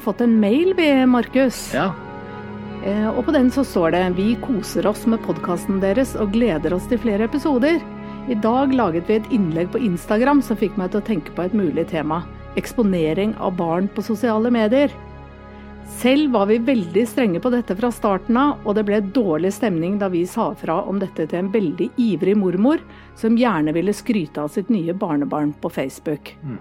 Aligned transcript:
fått 0.00 0.20
en 0.24 0.38
mail, 0.40 0.74
vi, 0.76 0.88
Markus. 1.06 1.70
Ja. 1.74 1.90
Eh, 2.84 3.08
og 3.10 3.26
på 3.26 3.34
den 3.36 3.50
så 3.52 3.64
står 3.66 3.92
det 3.92 4.02
Vi 4.16 4.34
koser 4.40 4.86
oss 4.88 5.04
med 5.06 5.20
podkasten 5.26 5.82
deres 5.82 6.14
og 6.16 6.32
gleder 6.32 6.74
oss 6.74 6.88
til 6.88 7.00
flere 7.02 7.28
episoder. 7.28 7.80
I 8.30 8.36
dag 8.40 8.72
laget 8.74 9.08
vi 9.08 9.18
et 9.18 9.30
innlegg 9.34 9.72
på 9.72 9.80
Instagram 9.82 10.40
som 10.44 10.58
fikk 10.60 10.76
meg 10.80 10.92
til 10.92 11.02
å 11.02 11.06
tenke 11.06 11.34
på 11.36 11.44
et 11.44 11.56
mulig 11.56 11.88
tema. 11.92 12.22
Eksponering 12.60 13.34
av 13.38 13.56
barn 13.58 13.88
på 13.92 14.04
sosiale 14.04 14.52
medier. 14.52 14.92
Selv 15.90 16.32
var 16.32 16.46
vi 16.46 16.60
veldig 16.62 17.02
strenge 17.08 17.40
på 17.42 17.50
dette 17.50 17.74
fra 17.76 17.90
starten 17.92 18.38
av, 18.38 18.60
og 18.64 18.76
det 18.78 18.86
ble 18.86 19.00
dårlig 19.12 19.50
stemning 19.56 19.98
da 19.98 20.08
vi 20.12 20.22
sa 20.28 20.52
fra 20.54 20.80
om 20.86 21.00
dette 21.02 21.26
til 21.26 21.40
en 21.40 21.52
veldig 21.52 21.90
ivrig 22.00 22.36
mormor, 22.38 22.80
som 23.18 23.38
gjerne 23.38 23.74
ville 23.76 23.94
skryte 23.96 24.44
av 24.44 24.54
sitt 24.54 24.70
nye 24.70 24.94
barnebarn 24.94 25.52
på 25.60 25.72
Facebook. 25.74 26.36
Mm. 26.44 26.60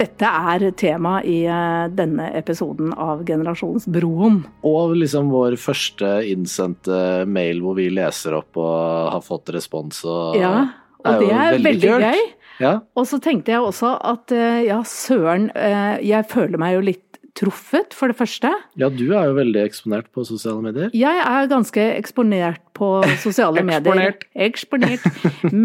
Dette 0.00 0.24
er 0.24 0.62
tema 0.80 1.18
i 1.28 1.42
eh, 1.44 1.86
denne 1.92 2.30
episoden 2.38 2.94
av 2.96 3.20
Generasjonsbroen. 3.28 4.38
Og 4.64 4.94
liksom 4.96 5.28
vår 5.32 5.58
første 5.60 6.14
innsendte 6.30 7.26
mail 7.28 7.60
hvor 7.60 7.76
vi 7.76 7.90
leser 7.92 8.38
opp 8.38 8.56
og 8.60 9.10
har 9.12 9.24
fått 9.26 9.52
respons. 9.52 10.00
Og 10.08 10.38
Ja, 10.40 10.70
det 11.04 11.04
og 11.04 11.10
er 11.12 11.20
det 11.20 11.30
er 11.34 11.58
veldig 11.58 11.64
veldig 11.66 11.92
gøy. 12.06 12.24
Ja. 12.60 12.72
Og 12.96 13.06
så 13.08 13.20
tenkte 13.24 13.54
jeg 13.54 13.64
også 13.64 13.94
at 14.04 14.32
eh, 14.36 14.64
ja, 14.68 14.80
søren, 14.88 15.50
eh, 15.56 16.00
jeg 16.04 16.28
føler 16.32 16.60
meg 16.60 16.76
jo 16.78 16.82
litt 16.90 17.09
truffet, 17.38 17.94
for 17.96 18.10
det 18.10 18.18
første. 18.18 18.50
ja, 18.80 18.88
du 18.90 19.12
er 19.14 19.28
jo 19.30 19.36
veldig 19.36 19.62
eksponert 19.62 20.08
på 20.14 20.24
sosiale 20.26 20.62
medier. 20.64 20.90
Jeg 20.96 21.22
er 21.22 21.48
ganske 21.50 21.84
eksponert 21.94 22.62
på 22.76 22.88
sosiale 23.24 23.62
medier. 23.66 24.16
Eksponert. 24.34 25.04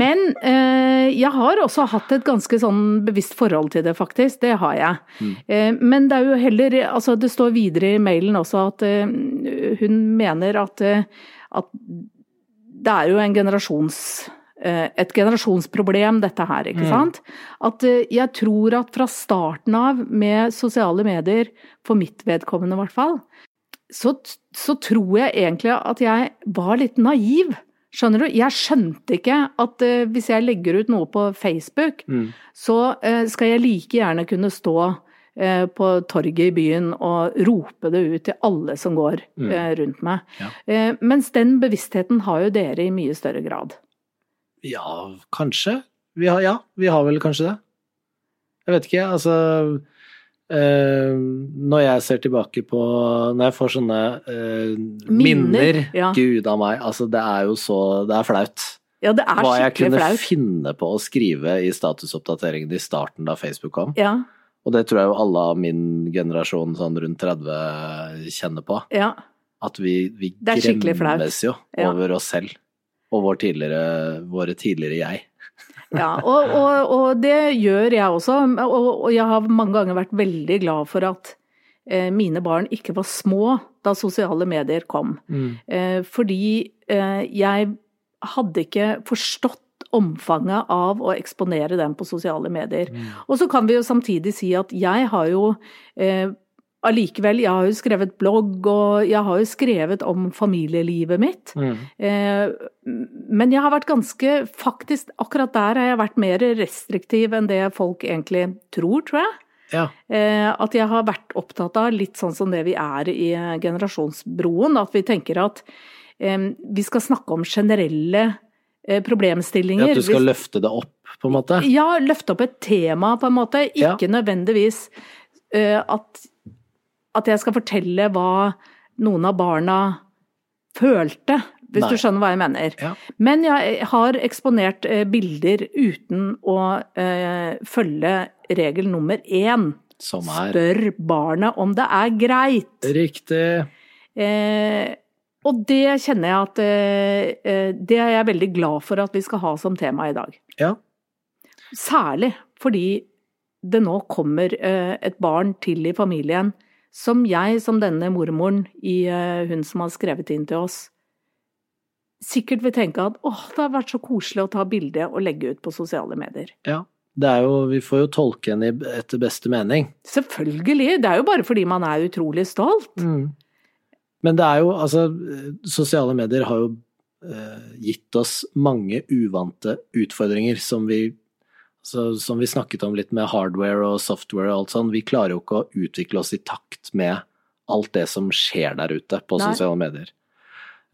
Men 0.02 0.22
eh, 0.41 1.09
jeg 1.16 1.31
har 1.33 1.61
også 1.63 1.88
hatt 1.91 2.11
et 2.16 2.25
ganske 2.27 2.59
sånn 2.61 2.83
bevisst 3.07 3.35
forhold 3.39 3.73
til 3.75 3.85
det, 3.88 3.95
faktisk. 3.97 4.41
Det 4.45 4.55
har 4.61 4.77
jeg. 4.80 5.02
Mm. 5.19 5.33
Eh, 5.47 5.69
men 5.81 6.09
det 6.11 6.19
er 6.19 6.30
jo 6.30 6.41
heller 6.45 6.80
Altså, 6.85 7.16
det 7.19 7.30
står 7.31 7.53
videre 7.55 7.95
i 7.95 8.02
mailen 8.02 8.35
også 8.39 8.67
at 8.69 8.83
eh, 8.85 9.05
hun 9.81 10.00
mener 10.19 10.57
at, 10.59 10.81
eh, 10.85 11.05
at 11.55 11.69
det 12.85 12.94
er 12.94 13.11
jo 13.11 13.22
en 13.22 13.35
generasjons 13.35 14.00
eh, 14.29 14.34
et 14.64 15.11
generasjonsproblem, 15.14 16.22
dette 16.23 16.45
her, 16.48 16.64
ikke 16.72 16.86
Mm. 16.86 16.89
sant? 16.89 17.22
At 17.61 17.84
eh, 17.84 18.06
jeg 18.09 18.31
tror 18.34 18.73
at 18.80 18.94
fra 18.95 19.06
starten 19.08 19.75
av 19.75 19.97
med 20.09 20.53
sosiale 20.53 21.03
medier, 21.03 21.50
for 21.84 21.95
mitt 21.95 22.23
vedkommende 22.25 22.73
i 22.73 22.80
hvert 22.84 22.92
fall, 22.95 23.20
så, 23.92 24.16
så 24.56 24.75
tror 24.80 25.17
jeg 25.20 25.34
egentlig 25.36 25.72
at 25.75 26.00
jeg 26.02 26.31
var 26.47 26.78
litt 26.78 26.97
naiv. 26.97 27.56
Skjønner 27.95 28.20
du? 28.25 28.25
Jeg 28.36 28.52
skjønte 28.52 29.14
ikke 29.20 29.36
at 29.58 29.81
uh, 29.86 30.06
hvis 30.12 30.28
jeg 30.30 30.44
legger 30.44 30.80
ut 30.81 30.90
noe 30.90 31.06
på 31.08 31.30
Facebook, 31.36 32.02
Mm. 32.08 32.34
så 32.53 32.95
uh, 33.03 33.25
skal 33.28 33.47
jeg 33.53 33.62
like 33.62 33.94
gjerne 33.95 34.25
kunne 34.28 34.50
stå 34.52 34.75
uh, 35.40 35.66
på 35.67 35.88
torget 36.08 36.40
i 36.47 36.52
byen 36.52 36.94
og 37.00 37.36
rope 37.47 37.92
det 37.92 38.02
ut 38.16 38.23
til 38.28 38.36
alle 38.44 38.75
som 38.78 38.95
går 38.95 39.22
Mm. 39.40 39.52
eh, 39.52 39.75
rundt 39.80 40.02
meg. 40.03 40.19
Ja. 40.40 40.47
Eh, 40.67 40.95
mens 41.02 41.30
den 41.31 41.59
bevisstheten 41.62 42.22
har 42.23 42.42
jo 42.44 42.50
dere 42.50 42.84
i 42.88 42.92
mye 42.92 43.14
større 43.16 43.44
grad. 43.44 43.75
Ja, 44.66 45.11
kanskje. 45.35 45.80
Vi 46.16 46.30
har, 46.31 46.41
ja, 46.41 46.55
vi 46.80 46.89
har 46.89 47.03
vel 47.05 47.19
kanskje 47.23 47.52
det. 47.52 47.58
Jeg 48.66 48.75
vet 48.78 48.90
ikke, 48.90 49.09
altså 49.17 49.35
Uh, 50.45 51.17
Når 51.57 51.79
jeg 51.81 52.01
ser 52.06 52.19
tilbake 52.22 52.62
på 52.69 52.78
Når 53.34 53.47
jeg 53.47 53.53
får 53.57 53.72
sånne 53.79 54.01
uh, 54.29 54.75
minner, 55.09 55.79
ja. 55.90 56.12
Gud 56.13 56.45
a 56.45 56.53
meg, 56.62 56.84
altså 56.85 57.07
det 57.09 57.17
er 57.17 57.47
jo 57.47 57.56
så 57.57 57.78
Det 58.06 58.13
er 58.13 58.28
flaut. 58.28 58.66
Ja, 59.01 59.13
det 59.17 59.25
er 59.25 59.41
Hva 59.41 59.56
jeg 59.63 59.73
kunne 59.79 59.97
flaut. 60.03 60.22
finne 60.22 60.73
på 60.78 60.91
å 60.94 61.00
skrive 61.01 61.56
i 61.66 61.72
statusoppdateringen 61.73 62.69
i 62.69 62.81
starten 62.81 63.25
da 63.25 63.34
Facebook 63.38 63.73
kom. 63.73 63.95
Ja, 63.97 64.19
Og 64.66 64.78
det 64.78 64.85
tror 64.85 65.01
jeg 65.01 65.09
jo 65.09 65.17
alle 65.25 65.47
av 65.50 65.57
min 65.61 65.81
generasjon 66.13 66.78
sånn 66.78 67.01
rundt 67.01 67.25
30 67.25 68.29
kjenner 68.29 68.66
på. 68.66 68.84
ja. 68.94 69.16
At 69.66 69.79
vi, 69.81 70.11
vi 70.13 70.29
gremmes 70.45 71.40
jo 71.41 71.56
over 71.81 72.11
oss 72.19 72.28
selv. 72.35 72.53
Og 73.13 73.23
vår 73.25 73.39
tidligere, 73.45 73.85
våre 74.31 74.57
tidligere 74.57 74.99
jeg. 75.03 75.25
Ja, 75.95 76.17
og, 76.27 76.49
og, 76.51 76.89
og 76.91 77.19
det 77.23 77.55
gjør 77.55 77.93
jeg 77.93 78.03
også. 78.17 78.33
Og, 78.66 78.88
og 79.05 79.11
jeg 79.13 79.23
har 79.29 79.45
mange 79.47 79.77
ganger 79.77 79.95
vært 79.95 80.16
veldig 80.17 80.57
glad 80.66 80.89
for 80.91 81.05
at 81.07 81.29
eh, 81.88 82.09
mine 82.11 82.41
barn 82.43 82.67
ikke 82.73 82.95
var 82.97 83.05
små 83.07 83.53
da 83.85 83.93
sosiale 83.95 84.47
medier 84.49 84.83
kom. 84.91 85.13
Eh, 85.69 86.01
fordi 86.03 86.73
eh, 86.91 87.21
jeg 87.31 87.69
hadde 88.33 88.66
ikke 88.66 88.89
forstått 89.07 89.61
omfanget 89.95 90.72
av 90.73 90.99
å 90.99 91.13
eksponere 91.16 91.77
dem 91.79 91.95
på 91.95 92.07
sosiale 92.07 92.49
medier. 92.51 92.91
Og 93.29 93.39
så 93.39 93.47
kan 93.51 93.69
vi 93.69 93.77
jo 93.77 93.85
samtidig 93.85 94.33
si 94.35 94.51
at 94.57 94.73
jeg 94.75 95.07
har 95.13 95.29
jo 95.31 95.53
eh, 95.95 96.33
allikevel, 96.88 97.41
jeg 97.44 97.51
har 97.51 97.68
jo 97.68 97.78
skrevet 97.78 98.13
blogg, 98.22 98.68
og 98.69 99.07
jeg 99.07 99.22
har 99.28 99.41
jo 99.41 99.47
skrevet 99.50 100.06
om 100.06 100.29
familielivet 100.35 101.22
mitt. 101.22 101.56
Mm. 101.57 101.79
Eh, 101.97 102.53
men 103.35 103.56
jeg 103.56 103.63
har 103.66 103.73
vært 103.73 103.90
ganske 103.90 104.35
Faktisk, 104.56 105.09
akkurat 105.22 105.53
der 105.56 105.79
har 105.79 105.90
jeg 105.91 106.01
vært 106.01 106.22
mer 106.22 106.46
restriktiv 106.59 107.34
enn 107.35 107.50
det 107.50 107.63
folk 107.75 108.06
egentlig 108.06 108.47
tror, 108.75 109.03
tror 109.07 109.22
jeg. 109.23 109.34
Ja. 109.73 109.85
Eh, 110.13 110.50
at 110.51 110.78
jeg 110.78 110.88
har 110.91 111.06
vært 111.07 111.35
opptatt 111.38 111.78
av, 111.81 111.91
litt 111.96 112.19
sånn 112.19 112.35
som 112.38 112.53
det 112.53 112.63
vi 112.68 112.75
er 112.78 113.09
i 113.12 113.31
generasjonsbroen, 113.63 114.78
at 114.81 114.94
vi 114.96 115.03
tenker 115.07 115.41
at 115.41 115.63
eh, 116.19 116.52
vi 116.56 116.85
skal 116.85 117.03
snakke 117.03 117.38
om 117.38 117.46
generelle 117.47 118.28
eh, 118.88 119.02
problemstillinger. 119.06 119.91
At 119.91 120.02
du 120.02 120.06
skal 120.06 120.28
løfte 120.29 120.62
det 120.63 120.72
opp, 120.72 120.94
på 121.22 121.31
en 121.31 121.38
måte. 121.38 121.62
ja, 121.69 121.88
løfte 122.03 122.35
opp 122.35 122.46
et 122.46 122.59
tema, 122.63 123.16
på 123.19 123.29
en 123.29 123.38
måte. 123.38 123.66
Ja. 123.73 123.96
Ikke 123.96 124.12
nødvendigvis 124.12 124.88
eh, 125.56 125.79
at, 125.79 126.25
at 127.16 127.30
jeg 127.31 127.42
skal 127.42 127.56
fortelle 127.56 128.09
hva 128.14 128.56
noen 129.06 129.28
av 129.28 129.38
barna 129.40 129.78
følte, 130.76 131.40
hvis 131.72 131.84
Nei. 131.84 131.92
du 131.92 132.00
skjønner 132.00 132.24
hva 132.24 132.31
jeg 132.34 132.42
mener. 132.42 132.76
Ja. 132.80 132.92
Men 133.24 133.44
jeg 133.48 133.88
har 133.92 134.20
eksponert 134.24 134.86
eh, 134.88 135.03
bilder 135.09 135.66
uten 135.76 136.36
å 136.48 136.59
eh, 137.00 137.56
følge 137.68 138.14
regel 138.56 138.88
nummer 138.92 139.24
én. 139.26 139.74
Som 140.00 140.28
er 140.28 140.52
Spør 140.52 140.92
barnet 141.00 141.58
om 141.59 141.74
det 141.76 141.88
er 141.98 142.14
greit. 142.20 142.88
riktig. 142.96 143.66
Eh, 144.16 144.94
og 145.46 145.64
det 145.68 145.97
kjenner 146.06 146.30
jeg 146.32 146.38
at 146.46 146.59
eh, 146.64 147.26
eh, 147.44 147.72
Det 147.76 147.97
er 148.00 148.14
jeg 148.14 148.28
veldig 148.30 148.47
glad 148.56 148.86
for 148.88 149.02
at 149.03 149.16
vi 149.16 149.24
skal 149.26 149.42
ha 149.44 149.56
som 149.59 149.76
tema 149.80 150.09
i 150.09 150.16
dag. 150.16 150.38
Ja. 150.59 150.74
Særlig 151.76 152.32
fordi 152.62 153.03
det 153.66 153.82
nå 153.82 153.97
kommer 154.12 154.53
et 154.53 155.16
barn 155.20 155.56
til 155.64 155.88
i 155.90 155.96
familien 155.97 156.52
som 156.95 157.25
jeg, 157.28 157.59
som 157.63 157.81
denne 157.83 158.07
mormoren 158.13 158.61
i 158.79 159.01
eh, 159.11 159.44
hun 159.50 159.63
som 159.67 159.83
har 159.83 159.91
skrevet 159.94 160.29
inn 160.31 160.45
til 160.47 160.61
oss, 160.63 160.85
sikkert 162.23 162.63
vil 162.63 162.73
tenke 162.75 163.03
at 163.03 163.17
åh, 163.28 163.41
det 163.51 163.59
har 163.66 163.73
vært 163.73 163.91
så 163.91 164.00
koselig 164.01 164.45
å 164.45 164.51
ta 164.56 164.63
bilde 164.69 165.03
og 165.11 165.19
legge 165.25 165.51
ut 165.53 165.59
på 165.66 165.73
sosiale 165.75 166.17
medier. 166.19 166.51
ja. 166.67 166.84
Det 167.16 167.29
er 167.31 167.45
jo, 167.45 167.51
vi 167.72 167.78
får 167.79 168.00
jo 168.01 168.07
tolke 168.11 168.51
henne 168.51 168.73
i- 168.73 168.89
etter 169.00 169.16
beste 169.22 169.47
mening. 169.47 169.85
Selvfølgelig, 170.03 170.97
det 171.00 171.07
er 171.07 171.22
jo 171.22 171.23
bare 171.23 171.45
fordi 171.47 171.61
man 171.66 171.81
er 171.88 172.01
utrolig 172.09 172.44
stolt. 172.50 172.89
Men 173.00 174.35
det 174.35 174.44
er 174.44 174.59
jo, 174.59 174.73
altså, 174.75 175.05
sosiale 175.63 176.11
medier 176.13 176.43
har 176.43 176.58
jo 176.66 176.75
eh, 177.23 177.61
gitt 177.79 178.20
oss 178.20 178.34
mange 178.59 178.99
uvante 179.08 179.78
utfordringer 179.96 180.59
som 180.59 180.84
vi 180.91 181.14
så, 181.85 182.16
som 182.17 182.40
vi 182.41 182.47
snakket 182.49 182.84
om 182.84 182.96
litt 182.97 183.11
med 183.14 183.29
hardware 183.29 183.85
og 183.85 184.02
software 184.02 184.49
og 184.49 184.64
alt 184.64 184.73
sånn, 184.73 184.87
vi 184.90 185.03
klarer 185.05 185.35
jo 185.35 185.41
ikke 185.43 185.59
å 185.59 185.84
utvikle 185.85 186.23
oss 186.23 186.34
i 186.34 186.41
takt 186.41 186.90
med 186.97 187.22
alt 187.70 187.91
det 187.93 188.08
som 188.09 188.32
skjer 188.34 188.78
der 188.79 188.93
ute 188.96 189.20
på 189.29 189.37
Nei. 189.37 189.52
sosiale 189.52 189.78
medier. 189.78 190.09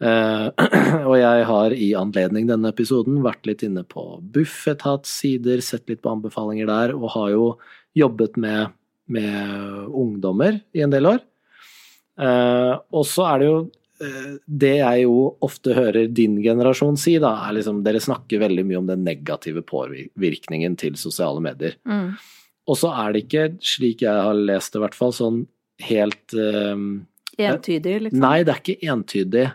Uh, 0.03 0.49
og 1.09 1.15
jeg 1.15 1.47
har 1.47 1.75
i 1.77 1.91
anledning 1.95 2.49
denne 2.49 2.73
episoden 2.73 3.21
vært 3.23 3.47
litt 3.47 3.63
inne 3.63 3.85
på 3.88 4.03
Bufetats 4.35 5.13
sider, 5.21 5.63
sett 5.63 5.88
litt 5.88 6.01
på 6.03 6.11
anbefalinger 6.11 6.67
der, 6.67 6.95
og 6.97 7.13
har 7.15 7.31
jo 7.38 7.45
jobbet 7.95 8.35
med, 8.41 8.75
med 9.07 9.88
ungdommer 9.88 10.59
i 10.75 10.83
en 10.83 10.91
del 10.91 11.07
år. 11.13 11.23
Uh, 12.19 12.75
og 12.91 13.07
så 13.07 13.29
er 13.29 13.39
det 13.39 13.47
jo 13.47 13.59
det 14.45 14.75
jeg 14.80 15.03
jo 15.03 15.15
ofte 15.45 15.75
hører 15.77 16.09
din 16.09 16.39
generasjon 16.42 16.98
si, 17.00 17.18
da, 17.21 17.36
er 17.48 17.59
liksom 17.59 17.83
dere 17.86 18.01
snakker 18.01 18.42
veldig 18.42 18.65
mye 18.68 18.80
om 18.81 18.89
den 18.89 19.03
negative 19.06 19.63
påvirkningen 19.68 20.77
til 20.81 20.98
sosiale 21.00 21.44
medier. 21.44 21.77
Mm. 21.86 22.15
Og 22.69 22.77
så 22.77 22.92
er 23.03 23.13
det 23.13 23.25
ikke, 23.25 23.48
slik 23.65 24.03
jeg 24.06 24.25
har 24.27 24.38
lest 24.38 24.74
det 24.74 24.81
i 24.81 24.83
hvert 24.86 24.98
fall, 24.98 25.13
sånn 25.15 25.42
helt 25.88 26.38
eh, 26.38 26.86
Entydig, 27.42 27.95
liksom. 28.06 28.21
Nei, 28.21 28.42
det 28.45 28.53
er 28.53 28.59
ikke 28.62 28.92
entydig 28.94 29.45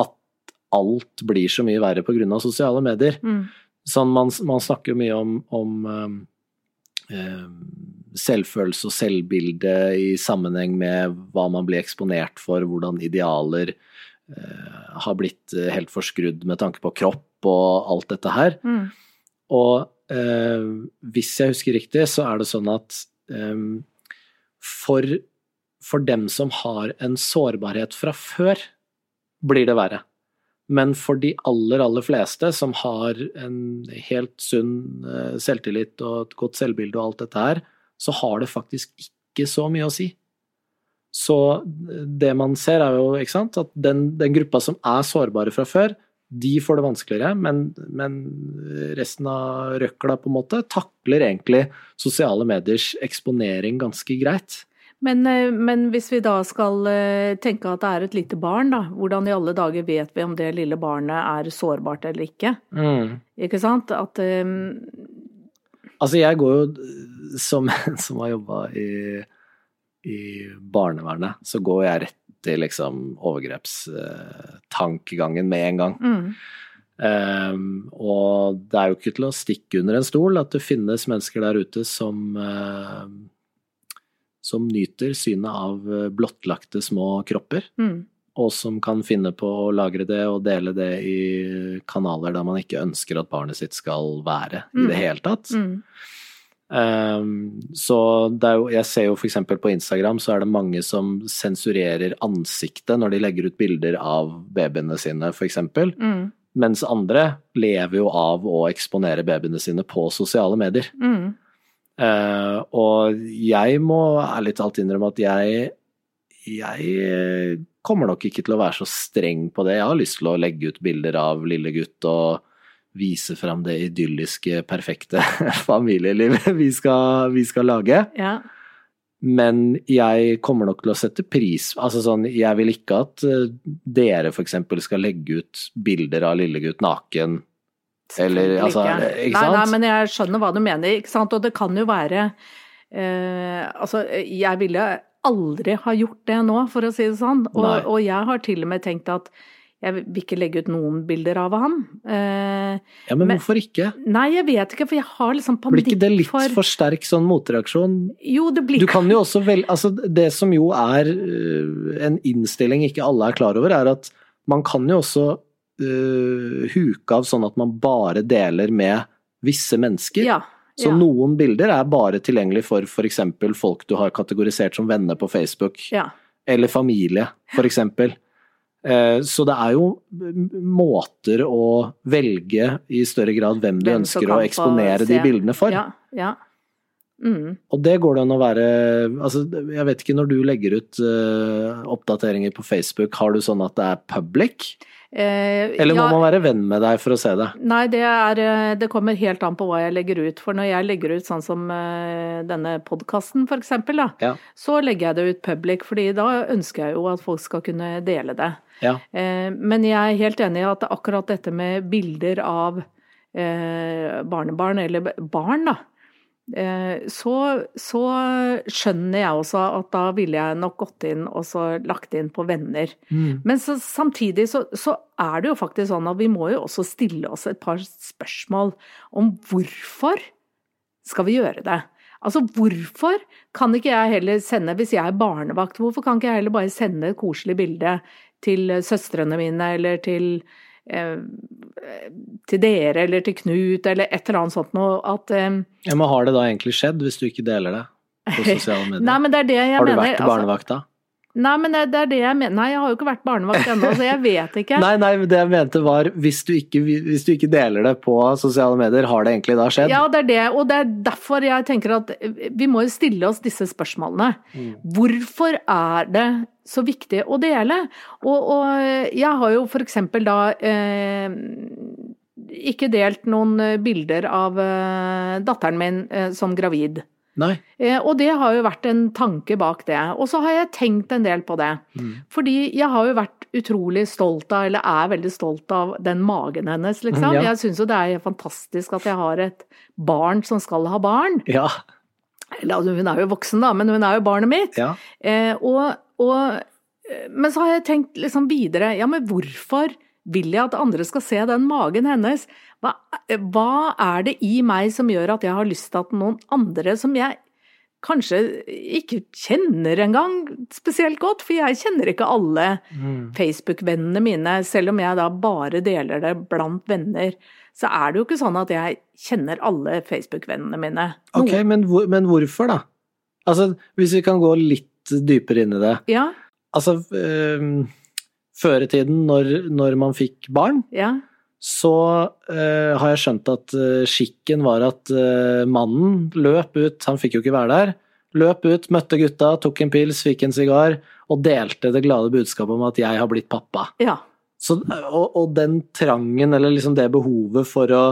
at 0.00 0.54
alt 0.74 1.24
blir 1.28 1.52
så 1.52 1.64
mye 1.66 1.82
verre 1.82 2.02
pga. 2.06 2.40
sosiale 2.40 2.80
medier. 2.82 3.18
Mm. 3.22 3.44
Sånn, 3.88 4.10
man, 4.14 4.30
man 4.48 4.62
snakker 4.62 4.94
jo 4.94 4.98
mye 4.98 5.14
om, 5.18 5.36
om 5.54 5.86
um, 5.86 6.16
eh, 7.10 7.46
selvfølelse 8.18 8.88
og 8.88 8.94
selvbilde 8.94 9.74
i 9.98 10.08
sammenheng 10.20 10.76
med 10.78 11.16
hva 11.34 11.48
man 11.52 11.66
blir 11.68 11.82
eksponert 11.82 12.42
for, 12.42 12.64
hvordan 12.68 13.00
idealer 13.04 13.74
eh, 13.74 14.82
har 15.04 15.16
blitt 15.18 15.54
eh, 15.56 15.70
helt 15.74 15.92
forskrudd 15.92 16.44
med 16.48 16.60
tanke 16.62 16.82
på 16.84 16.94
kropp 17.02 17.48
og 17.48 17.90
alt 17.94 18.10
dette 18.12 18.34
her. 18.34 18.58
Mm. 18.62 18.86
Og 19.52 19.88
eh, 20.12 20.68
hvis 21.14 21.34
jeg 21.40 21.54
husker 21.54 21.76
riktig, 21.78 22.06
så 22.10 22.28
er 22.30 22.42
det 22.42 22.50
sånn 22.50 22.70
at 22.72 23.04
eh, 23.32 23.66
For, 24.62 25.02
for 25.82 26.04
dem 26.06 26.28
som 26.30 26.52
har 26.62 26.94
en 27.02 27.16
sårbarhet 27.18 27.96
fra 27.98 28.14
før, 28.14 28.60
blir 29.42 29.66
det 29.66 29.74
verre. 29.74 30.04
Men 30.72 30.94
for 30.96 31.18
de 31.20 31.32
aller, 31.48 31.82
aller 31.82 32.04
fleste 32.04 32.52
som 32.54 32.72
har 32.80 33.18
en 33.42 33.56
helt 34.08 34.34
sunn 34.40 35.04
eh, 35.04 35.34
selvtillit 35.42 36.00
og 36.00 36.28
et 36.28 36.36
godt 36.38 36.60
selvbilde 36.60 36.98
og 36.98 37.04
alt 37.10 37.24
dette 37.24 37.46
her, 37.46 37.62
så 38.02 38.14
har 38.18 38.42
det 38.42 38.50
faktisk 38.50 38.92
ikke 38.98 39.46
så 39.48 39.68
mye 39.72 39.86
å 39.86 39.94
si. 39.94 40.10
Så 41.12 41.36
det 41.66 42.32
man 42.38 42.56
ser, 42.56 42.80
er 42.80 42.96
jo 42.96 43.12
ikke 43.20 43.34
sant, 43.34 43.58
at 43.60 43.70
den, 43.76 44.14
den 44.20 44.32
gruppa 44.34 44.62
som 44.64 44.78
er 44.80 45.04
sårbare 45.06 45.52
fra 45.54 45.66
før, 45.68 45.94
de 46.32 46.56
får 46.64 46.78
det 46.78 46.84
vanskeligere, 46.86 47.34
men, 47.36 47.64
men, 47.92 48.18
resten 48.96 49.26
av 49.28 49.76
røkla 49.82 50.16
på 50.16 50.30
en 50.30 50.36
måte 50.38 50.62
takler 50.72 51.26
egentlig 51.26 51.66
sosiale 52.00 52.46
mediers 52.48 52.94
eksponering 53.04 53.76
ganske 53.82 54.16
greit. 54.20 54.62
Men, 55.04 55.26
eh, 55.26 55.50
men, 55.52 55.88
hvis 55.92 56.08
vi 56.12 56.22
da 56.24 56.38
skal 56.46 56.86
eh, 56.88 57.34
tenke 57.42 57.68
at 57.68 57.82
det 57.82 57.90
er 57.90 58.06
et 58.06 58.16
lite 58.16 58.38
barn, 58.40 58.72
da, 58.72 58.84
hvordan 58.94 59.28
i 59.28 59.34
alle 59.34 59.52
dager 59.58 59.84
vet 59.84 60.14
vi 60.16 60.24
om 60.24 60.36
det 60.38 60.54
lille 60.56 60.78
barnet 60.80 61.18
er 61.18 61.52
sårbart 61.52 62.06
eller 62.08 62.24
ikke? 62.30 62.54
Mm. 62.72 63.18
Ikke 63.44 63.60
sant? 63.60 63.92
At 63.92 64.22
um... 64.22 64.54
Altså, 66.02 66.18
jeg 66.18 66.34
går 66.40 66.52
jo, 66.56 66.64
som, 67.40 67.70
som 68.04 68.14
har 68.24 68.28
jobba 68.34 68.58
i, 68.74 68.88
i 70.08 70.18
barnevernet, 70.58 71.32
så 71.46 71.58
går 71.62 71.84
jeg 71.86 72.00
rett 72.06 72.18
til 72.42 72.58
liksom 72.64 72.94
overgrepstankegangen 73.22 75.48
med 75.48 75.68
en 75.68 75.76
gang. 75.78 75.94
Mm. 76.02 76.34
Um, 77.02 77.90
og 77.94 78.56
det 78.70 78.78
er 78.78 78.88
jo 78.90 78.96
ikke 78.98 79.14
til 79.16 79.24
å 79.26 79.32
stikke 79.34 79.80
under 79.80 79.94
en 79.98 80.04
stol 80.06 80.38
at 80.38 80.52
det 80.54 80.62
finnes 80.62 81.08
mennesker 81.10 81.40
der 81.42 81.58
ute 81.62 81.82
som 81.88 82.36
uh, 82.36 83.06
som 84.42 84.66
nyter 84.66 85.12
synet 85.14 85.50
av 85.50 85.78
blottlagte 86.18 86.82
små 86.82 87.22
kropper. 87.26 87.62
Mm. 87.78 88.06
Og 88.40 88.48
som 88.54 88.78
kan 88.80 89.02
finne 89.04 89.34
på 89.36 89.48
å 89.66 89.72
lagre 89.76 90.06
det 90.08 90.22
og 90.24 90.40
dele 90.46 90.72
det 90.76 90.92
i 91.04 91.18
kanaler 91.88 92.32
der 92.32 92.46
man 92.48 92.60
ikke 92.62 92.80
ønsker 92.80 93.20
at 93.20 93.28
barnet 93.32 93.58
sitt 93.58 93.76
skal 93.76 94.22
være 94.24 94.64
mm. 94.72 94.80
i 94.80 94.88
det 94.88 95.00
hele 95.00 95.24
tatt. 95.24 95.52
Mm. 95.52 95.82
Um, 96.72 97.32
så 97.76 97.98
jo, 98.32 98.70
jeg 98.72 98.88
ser 98.88 99.10
jo 99.10 99.16
f.eks. 99.18 99.36
på 99.44 99.72
Instagram 99.74 100.16
så 100.22 100.32
er 100.32 100.40
det 100.40 100.48
mange 100.48 100.80
som 100.86 101.18
sensurerer 101.28 102.14
ansiktet 102.24 102.96
når 102.96 103.12
de 103.12 103.20
legger 103.20 103.50
ut 103.50 103.58
bilder 103.60 103.98
av 104.00 104.32
babyene 104.56 104.96
sine, 105.00 105.28
f.eks. 105.36 105.60
Mm. 105.92 106.30
Mens 106.64 106.84
andre 106.88 107.26
lever 107.56 108.00
jo 108.00 108.08
av 108.08 108.48
å 108.48 108.64
eksponere 108.70 109.24
babyene 109.28 109.60
sine 109.60 109.84
på 109.84 110.06
sosiale 110.12 110.56
medier. 110.60 110.88
Mm. 110.96 111.34
Uh, 112.00 112.64
og 112.72 113.20
jeg 113.20 113.76
må 113.84 114.02
ærlig 114.24 114.56
talt 114.56 114.80
innrømme 114.80 115.12
at 115.12 115.20
jeg 115.20 115.70
jeg 116.42 117.60
kommer 117.82 118.10
nok 118.10 118.24
ikke 118.28 118.44
til 118.46 118.56
å 118.56 118.62
være 118.62 118.80
så 118.82 118.88
streng 118.88 119.48
på 119.54 119.66
det. 119.66 119.76
Jeg 119.78 119.90
har 119.90 119.98
lyst 119.98 120.18
til 120.20 120.30
å 120.30 120.38
legge 120.40 120.72
ut 120.72 120.80
bilder 120.84 121.18
av 121.18 121.44
lille 121.48 121.74
gutt 121.74 122.08
og 122.08 122.42
vise 122.98 123.36
fram 123.40 123.62
det 123.64 123.78
idylliske, 123.88 124.62
perfekte 124.68 125.22
familielivet 125.68 126.50
vi 126.58 126.68
skal, 126.74 127.32
vi 127.34 127.44
skal 127.48 127.70
lage. 127.70 128.04
Ja. 128.18 128.36
Men 129.22 129.78
jeg 129.90 130.40
kommer 130.42 130.66
nok 130.68 130.82
til 130.82 130.90
å 130.90 130.98
sette 130.98 131.22
pris 131.22 131.68
Altså 131.78 132.00
sånn, 132.02 132.24
jeg 132.26 132.58
vil 132.58 132.72
ikke 132.72 132.96
at 133.04 133.22
uh, 133.22 133.44
dere 133.62 134.32
f.eks. 134.32 134.56
skal 134.82 134.98
legge 135.04 135.38
ut 135.38 135.60
bilder 135.78 136.26
av 136.26 136.40
lillegutt 136.40 136.82
naken. 136.82 137.38
Eller 138.18 138.56
altså 138.58 138.82
Ikke 138.82 139.38
sant? 139.38 139.54
Nei, 139.54 139.60
nei, 139.60 139.68
men 139.76 139.86
jeg 139.86 140.10
skjønner 140.16 140.42
hva 140.42 140.50
du 140.52 140.58
mener, 140.60 140.98
ikke 140.98 141.12
sant. 141.12 141.32
Og 141.32 141.44
det 141.44 141.54
kan 141.56 141.78
jo 141.78 141.86
være 141.88 142.26
eh, 142.90 143.62
Altså, 143.70 144.02
jeg 144.10 144.60
ville 144.60 144.88
aldri 145.26 145.78
har 145.84 145.98
gjort 145.98 146.20
det 146.28 146.38
nå, 146.48 146.60
for 146.72 146.86
å 146.86 146.92
si 146.94 147.08
det 147.08 147.18
sånn. 147.20 147.46
Og, 147.54 147.66
og 147.88 147.98
jeg 148.02 148.28
har 148.28 148.42
til 148.44 148.64
og 148.64 148.72
med 148.72 148.84
tenkt 148.84 149.10
at 149.12 149.30
jeg 149.82 149.96
vil 149.96 150.18
ikke 150.20 150.36
legge 150.38 150.60
ut 150.62 150.68
noen 150.70 151.00
bilder 151.08 151.40
av 151.42 151.54
ham. 151.58 151.72
Eh, 152.06 152.76
ja, 152.78 153.16
men, 153.16 153.26
men, 153.26 153.40
hvorfor 153.40 153.58
ikke? 153.58 153.88
Nei, 154.06 154.28
jeg 154.36 154.46
vet 154.46 154.74
ikke, 154.76 154.86
for 154.86 154.98
jeg 155.00 155.06
har 155.08 155.32
liksom 155.34 155.58
panikk 155.58 155.72
for 155.72 155.78
Blir 155.80 155.88
ikke 155.90 156.02
det 156.04 156.10
litt 156.12 156.30
for, 156.30 156.54
for 156.54 156.68
sterk 156.68 157.06
sånn 157.06 157.26
motreaksjon? 157.26 157.96
Jo, 158.30 158.50
det 158.54 158.62
blir 158.68 158.84
Du 158.84 158.86
kan 158.90 159.10
jo 159.10 159.24
også 159.24 159.42
vel 159.42 159.64
Altså, 159.66 159.90
det 159.90 160.28
som 160.36 160.54
jo 160.54 160.70
er 160.76 161.10
uh, 161.10 161.96
en 162.06 162.20
innstilling 162.28 162.86
ikke 162.86 163.02
alle 163.02 163.32
er 163.32 163.38
klar 163.40 163.58
over, 163.58 163.74
er 163.74 163.90
at 163.90 164.12
man 164.50 164.62
kan 164.66 164.86
jo 164.90 165.00
også 165.02 165.26
uh, 165.34 166.62
huke 166.76 167.18
av 167.18 167.26
sånn 167.26 167.46
at 167.50 167.58
man 167.58 167.74
bare 167.82 168.22
deler 168.22 168.70
med 168.70 169.10
visse 169.42 169.74
mennesker. 169.82 170.22
Ja. 170.30 170.38
Så 170.78 170.88
ja. 170.88 170.96
noen 170.96 171.36
bilder 171.36 171.74
er 171.74 171.88
bare 171.88 172.20
tilgjengelig 172.24 172.64
for 172.64 172.86
f.eks. 172.88 173.20
folk 173.58 173.84
du 173.90 173.96
har 174.00 174.12
kategorisert 174.14 174.76
som 174.78 174.88
venner 174.88 175.18
på 175.20 175.28
Facebook. 175.28 175.80
Ja. 175.92 176.08
Eller 176.48 176.72
familie, 176.72 177.26
f.eks. 177.52 177.78
Eh, 178.82 179.18
så 179.22 179.44
det 179.46 179.56
er 179.62 179.74
jo 179.76 179.90
måter 180.58 181.44
å 181.46 181.66
velge 182.08 182.70
i 182.90 183.04
større 183.06 183.34
grad 183.36 183.60
hvem 183.62 183.82
du 183.82 183.90
hvem 183.90 184.02
ønsker 184.02 184.32
å 184.32 184.40
eksponere 184.42 185.06
de 185.06 185.20
bildene 185.22 185.54
for. 185.56 185.74
Ja, 185.74 185.90
ja. 186.16 186.32
Mm. 187.22 187.54
Og 187.70 187.82
det 187.84 188.00
går 188.02 188.16
det 188.16 188.22
an 188.24 188.34
å 188.34 188.38
være 188.40 188.62
altså, 189.22 189.44
Jeg 189.46 189.86
vet 189.86 190.00
ikke, 190.02 190.14
når 190.18 190.26
du 190.26 190.40
legger 190.42 190.74
ut 190.80 190.98
uh, 190.98 191.84
oppdateringer 191.94 192.50
på 192.56 192.64
Facebook, 192.66 193.14
har 193.20 193.30
du 193.30 193.38
sånn 193.44 193.62
at 193.62 193.76
det 193.78 193.84
er 193.92 194.00
public? 194.10 194.72
Eh, 195.12 195.74
Eller 195.76 195.92
må 195.92 196.06
ja, 196.06 196.12
man 196.14 196.22
være 196.24 196.38
venn 196.40 196.62
med 196.70 196.80
deg 196.80 196.96
for 197.02 197.12
å 197.12 197.18
se 197.20 197.34
det? 197.36 197.50
Nei, 197.68 197.82
det, 197.92 198.00
er, 198.00 198.38
eh, 198.40 198.70
det, 198.80 198.88
kommer 198.92 199.18
helt 199.20 199.42
an 199.44 199.58
på 199.60 199.66
hva 199.68 199.82
jeg 199.82 199.92
legger 199.92 200.22
ut. 200.24 200.40
For 200.40 200.56
når 200.56 200.70
jeg 200.70 200.88
legger 200.88 201.12
ut 201.18 201.28
sånn 201.28 201.44
som 201.44 201.66
uh, 201.68 202.40
denne 202.48 202.78
podkasten 202.86 203.44
da, 203.44 204.08
ja. 204.24 204.32
så 204.56 204.80
legger 204.80 205.10
jeg 205.10 205.18
det 205.18 205.26
ut 205.28 205.42
public, 205.44 205.84
fordi 205.84 206.08
da 206.16 206.46
ønsker 206.54 206.86
jeg 206.86 206.96
jo 206.96 207.04
at 207.12 207.20
folk 207.20 207.44
skal 207.44 207.60
kunne 207.66 207.98
dele 208.06 208.32
det. 208.38 208.54
Ja. 208.80 208.96
Eh, 209.12 209.52
men 209.52 209.84
jeg 209.84 210.00
er 210.00 210.22
helt 210.24 210.40
enig 210.40 210.64
i 210.64 210.70
at 210.70 210.88
akkurat 210.88 211.28
dette 211.28 211.52
med 211.54 211.90
bilder 211.92 212.40
av 212.42 212.80
eh, 212.80 214.22
barnebarn, 214.24 214.80
eller 214.82 215.12
barn, 215.20 215.68
da, 215.68 215.76
Eh, 215.76 215.91
så, 216.50 217.34
så, 217.78 218.00
skjønner 218.66 219.20
jeg 219.22 219.38
også 219.38 219.60
at 219.78 219.92
da 219.94 220.02
ville 220.16 220.36
jeg 220.36 220.58
nok 220.58 220.74
gått 220.82 221.06
inn 221.06 221.22
og 221.30 221.46
så 221.46 221.78
lagt 221.86 222.16
inn 222.18 222.32
på 222.34 222.44
venner. 222.48 222.90
Mm. 223.14 223.44
Men 223.46 223.60
så, 223.62 223.78
samtidig 223.80 224.48
så, 224.50 224.64
så, 224.74 224.96
er 225.22 225.40
det 225.40 225.52
jo 225.52 225.60
faktisk 225.60 225.92
sånn 225.92 226.10
at 226.10 226.18
vi 226.18 226.28
må 226.32 226.50
jo 226.50 226.64
også 226.64 226.84
stille 226.84 227.30
oss 227.30 227.46
et 227.46 227.60
par 227.62 227.78
spørsmål 227.78 228.74
om 229.14 229.30
hvorfor 229.48 230.18
skal 231.06 231.28
vi 231.30 231.38
gjøre 231.38 231.62
det? 231.64 231.78
Altså 232.22 232.42
hvorfor 232.54 233.22
kan 233.54 233.72
ikke 233.74 233.94
jeg 233.94 234.12
heller 234.16 234.42
sende, 234.42 234.74
hvis 234.78 234.92
jeg 234.94 235.02
er 235.06 235.16
barnevakt, 235.18 235.78
hvorfor 235.82 236.04
kan 236.04 236.18
ikke 236.18 236.30
jeg 236.30 236.42
heller 236.42 236.58
bare 236.58 236.74
sende 236.74 237.14
et 237.14 237.18
koselig 237.22 237.56
bilde 237.58 237.96
til 238.42 238.76
søstrene 238.82 239.38
mine 239.38 239.72
eller 239.78 240.02
til 240.02 240.42
Eh, 240.42 240.70
til 242.50 242.60
dere 242.62 243.04
eller 243.06 243.22
til 243.24 243.34
Knut 243.38 243.86
eller 243.86 244.08
et 244.10 244.28
eller 244.28 244.40
annet 244.42 244.54
sånt 244.56 244.72
noe 244.76 244.98
at 245.14 245.30
eh, 245.34 245.60
Ja, 245.86 245.94
Men 245.98 246.08
har 246.10 246.24
det 246.28 246.34
da 246.36 246.46
egentlig 246.48 246.74
skjedd, 246.78 247.02
hvis 247.04 247.18
du 247.20 247.26
ikke 247.28 247.44
deler 247.46 247.76
det 247.78 247.84
på 248.36 248.44
sosiale 248.46 248.86
medier? 248.90 249.06
Nei, 249.08 249.18
men 249.24 249.30
det 249.34 249.38
er 249.44 249.48
det 249.50 249.58
jeg 249.60 249.76
har 249.76 249.86
du 249.86 249.92
mener. 249.92 250.02
vært 250.02 250.26
barnevakt 250.26 250.68
da? 250.72 250.80
Altså, 250.82 250.91
Nei, 251.32 251.54
men 251.56 251.72
det 251.72 251.96
er 251.96 252.08
det 252.10 252.18
jeg 252.20 252.36
mener. 252.36 252.52
Nei, 252.52 252.66
jeg 252.74 252.80
har 252.82 252.90
jo 252.90 252.96
ikke 252.98 253.08
vært 253.08 253.22
barnevakt 253.24 253.68
ennå, 253.72 253.94
så 253.96 254.04
jeg 254.04 254.20
vet 254.20 254.56
ikke. 254.60 254.80
nei, 254.84 254.92
nei, 255.00 255.12
det 255.24 255.38
jeg 255.38 255.48
mente 255.48 255.80
var 255.84 256.10
hvis 256.12 256.42
du, 256.44 256.52
ikke, 256.58 256.82
hvis 256.84 257.24
du 257.24 257.32
ikke 257.32 257.48
deler 257.52 257.86
det 257.88 257.94
på 258.04 258.16
sosiale 258.40 258.76
medier, 258.76 259.08
har 259.08 259.24
det 259.24 259.32
egentlig 259.32 259.56
da 259.56 259.68
skjedd? 259.72 259.94
Ja, 259.94 260.02
det 260.12 260.20
er 260.24 260.28
det, 260.28 260.42
og 260.52 260.66
det 260.68 260.80
er 260.82 260.90
derfor 261.08 261.46
jeg 261.46 261.64
tenker 261.68 261.96
at 262.02 262.12
vi 262.20 262.68
må 262.68 262.84
jo 262.84 262.92
stille 262.92 263.30
oss 263.30 263.40
disse 263.44 263.64
spørsmålene. 263.70 264.34
Mm. 264.52 264.74
Hvorfor 264.98 265.56
er 265.62 266.10
det 266.12 266.26
så 266.68 266.84
viktig 266.84 267.24
å 267.24 267.40
dele? 267.40 267.80
Og, 268.20 268.50
og 268.58 269.16
jeg 269.16 269.40
har 269.40 269.54
jo 269.56 269.64
for 269.72 269.86
eksempel 269.86 270.28
da 270.28 270.36
eh, 270.60 271.32
ikke 272.72 272.90
delt 272.92 273.24
noen 273.30 273.56
bilder 273.82 274.28
av 274.28 274.60
eh, 274.60 275.40
datteren 275.48 275.80
min 275.80 276.04
eh, 276.12 276.28
som 276.36 276.52
gravid. 276.58 277.00
Nei. 277.40 277.54
Eh, 277.80 277.96
og 277.96 278.18
det 278.20 278.28
har 278.36 278.56
jo 278.56 278.64
vært 278.66 278.86
en 278.90 279.06
tanke 279.16 279.56
bak 279.60 279.86
det. 279.88 280.00
Og 280.20 280.28
så 280.28 280.42
har 280.44 280.56
jeg 280.56 280.72
tenkt 280.76 281.14
en 281.16 281.24
del 281.24 281.44
på 281.48 281.56
det. 281.60 281.70
Mm. 281.96 282.10
Fordi 282.32 282.56
jeg 282.76 282.88
har 282.92 283.08
jo 283.08 283.16
vært 283.16 283.46
utrolig 283.56 284.04
stolt 284.10 284.52
av, 284.52 284.66
eller 284.68 284.84
er 284.84 285.10
veldig 285.14 285.32
stolt 285.32 285.72
av, 285.72 285.94
den 286.04 286.20
magen 286.24 286.68
hennes, 286.72 287.02
liksom. 287.04 287.30
Mm, 287.32 287.38
ja. 287.38 287.46
Jeg 287.50 287.62
syns 287.62 287.80
jo 287.80 287.88
det 287.88 287.98
er 287.98 288.22
fantastisk 288.24 288.96
at 288.98 289.08
jeg 289.08 289.18
har 289.18 289.42
et 289.44 289.66
barn 289.96 290.44
som 290.46 290.60
skal 290.62 290.88
ha 290.92 291.00
barn. 291.02 291.40
Ja. 291.48 291.68
Eller 292.60 292.78
altså, 292.78 292.96
hun 292.98 293.08
er 293.08 293.24
jo 293.24 293.30
voksen, 293.32 293.64
da, 293.64 293.72
men 293.76 293.92
hun 293.92 294.04
er 294.04 294.18
jo 294.18 294.26
barnet 294.28 294.52
mitt. 294.52 294.78
Ja. 294.80 294.92
Eh, 295.24 295.54
og, 295.56 295.96
og, 296.20 296.60
eh, 297.08 297.28
men 297.32 297.52
så 297.54 297.64
har 297.64 297.78
jeg 297.78 297.86
tenkt 297.88 298.20
liksom 298.20 298.48
videre, 298.50 298.92
ja 298.98 299.08
men 299.08 299.24
hvorfor 299.28 299.94
vil 300.24 300.52
jeg 300.54 300.68
at 300.68 300.76
andre 300.78 301.04
skal 301.06 301.24
se 301.24 301.40
den 301.48 301.64
magen 301.68 302.06
hennes? 302.08 302.44
Hva, 302.82 302.94
hva, 303.54 303.94
er 304.00 304.28
det 304.28 304.36
i 304.44 304.60
meg 304.66 304.92
som 304.94 305.10
gjør 305.10 305.36
at 305.36 305.46
jeg 305.46 305.56
har 305.56 305.68
lyst 305.68 305.90
til 305.92 306.02
at 306.04 306.12
noen 306.16 306.38
andre 306.54 306.94
som 306.98 307.16
jeg 307.18 307.38
kanskje 308.02 308.38
ikke 308.66 309.20
kjenner 309.30 310.00
engang 310.02 310.40
spesielt 310.74 311.20
godt, 311.22 311.44
for 311.46 311.54
jeg 311.54 311.78
kjenner 311.78 312.10
ikke 312.10 312.26
alle 312.26 312.66
mm. 312.90 313.30
Facebook-vennene 313.36 314.22
mine, 314.24 314.56
selv 314.66 314.90
om 314.90 314.98
jeg 314.98 315.18
da 315.20 315.28
bare 315.30 315.82
deler 315.86 316.22
det 316.24 316.34
blant 316.50 316.82
venner. 316.90 317.36
Så 317.78 317.86
er 317.86 318.10
det 318.10 318.18
jo 318.18 318.26
ikke 318.26 318.40
sånn 318.40 318.58
at 318.58 318.74
jeg 318.74 318.98
kjenner 319.28 319.62
alle 319.62 320.00
Facebook-vennene 320.08 320.82
mine. 320.82 321.12
Ok, 321.38 321.54
men, 321.62 321.86
hvor, 321.90 322.10
men, 322.10 322.26
hvorfor 322.26 322.72
da? 322.72 322.80
Altså, 323.46 323.72
hvis 323.98 324.18
vi 324.18 324.26
kan 324.26 324.42
gå 324.42 324.50
litt 324.58 325.14
dypere 325.22 325.62
inn 325.64 325.78
i 325.78 325.82
det. 325.82 325.96
Ja, 326.10 326.30
Altså, 326.72 326.94
eh, 327.12 327.64
før 328.56 328.84
i 328.84 328.90
tiden, 328.90 329.24
når, 329.28 329.70
når 329.72 329.98
man 330.00 330.16
fikk 330.16 330.48
barn, 330.52 330.82
ja, 330.94 331.14
så 331.62 331.94
uh, 332.26 332.92
har 332.98 333.12
jeg 333.12 333.20
skjønt 333.22 333.50
at 333.52 333.74
uh, 333.78 334.02
skikken 334.08 334.64
var 334.66 334.82
at 334.88 335.12
uh, 335.14 335.62
mannen 335.70 336.24
løp 336.34 336.74
ut, 336.74 336.98
han 337.06 337.20
fikk 337.22 337.38
jo 337.38 337.44
ikke 337.44 337.54
være 337.54 337.70
der, 337.70 337.94
løp 338.38 338.66
ut, 338.66 338.88
møtte 338.94 339.20
gutta, 339.20 339.54
tok 339.62 339.84
en 339.84 339.92
pils, 339.92 340.24
fikk 340.26 340.42
en 340.46 340.54
sigar, 340.56 340.98
og 341.30 341.44
delte 341.44 341.92
det 341.94 342.02
glade 342.04 342.32
budskapet 342.34 342.74
om 342.74 342.84
at 342.88 342.98
jeg 343.00 343.20
har 343.20 343.30
blitt 343.30 343.50
pappa. 343.52 343.92
ja. 344.02 344.18
Så, 344.62 344.76
og, 344.78 345.32
og 345.34 345.56
den 345.56 345.80
trangen, 345.90 346.52
eller 346.54 346.70
liksom 346.70 346.94
det 346.94 347.08
behovet 347.10 347.66
for 347.66 347.90
å 347.90 348.02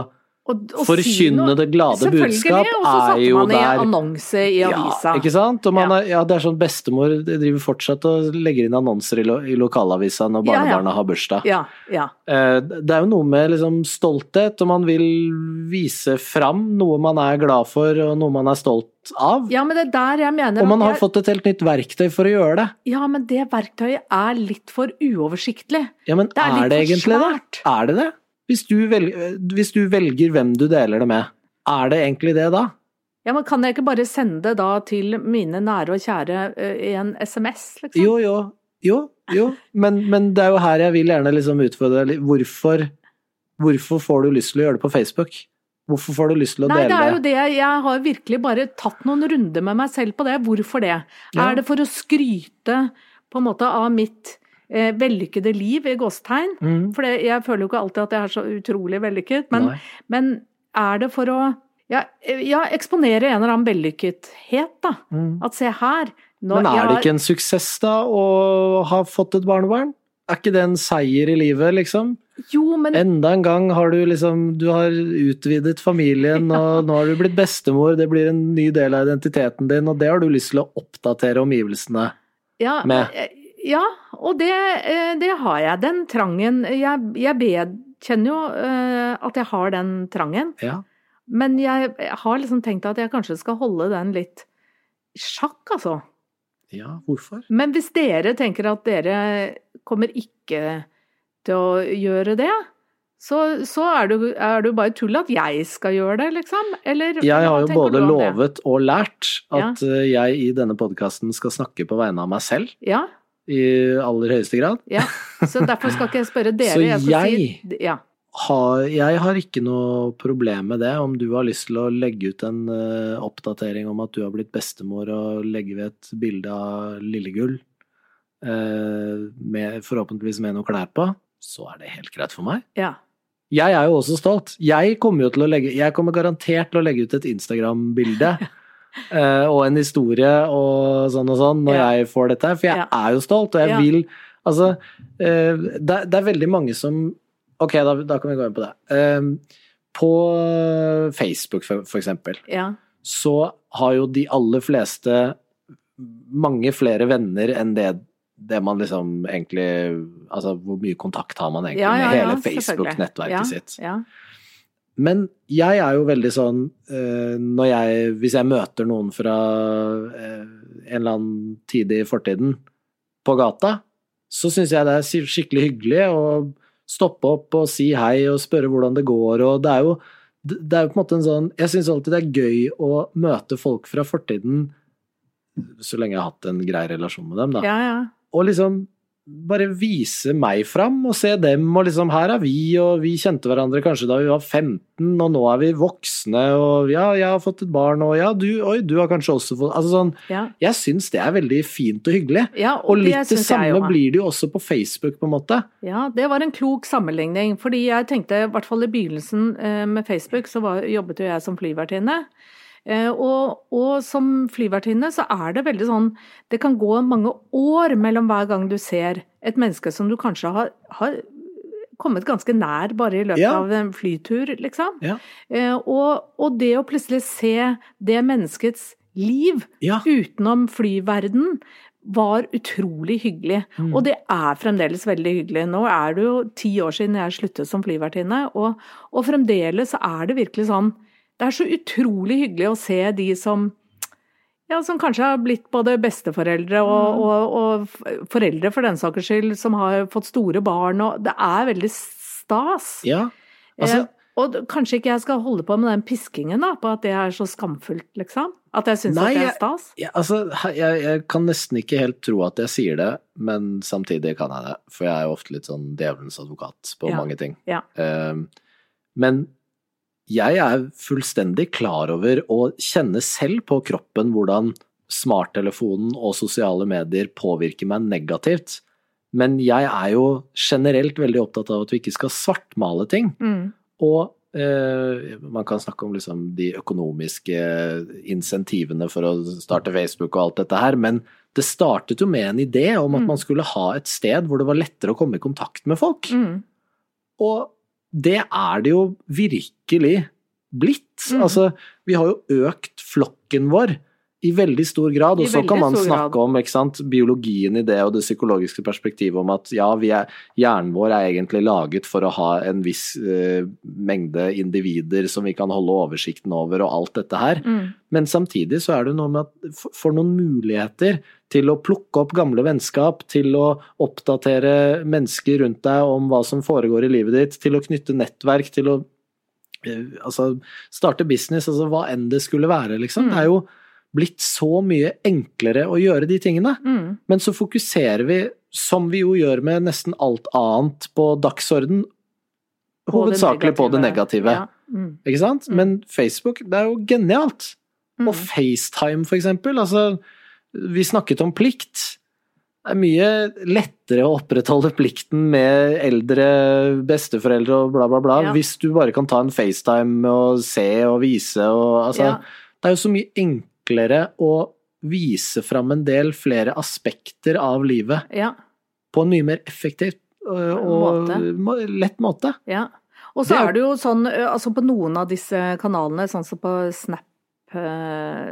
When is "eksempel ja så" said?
151.99-153.51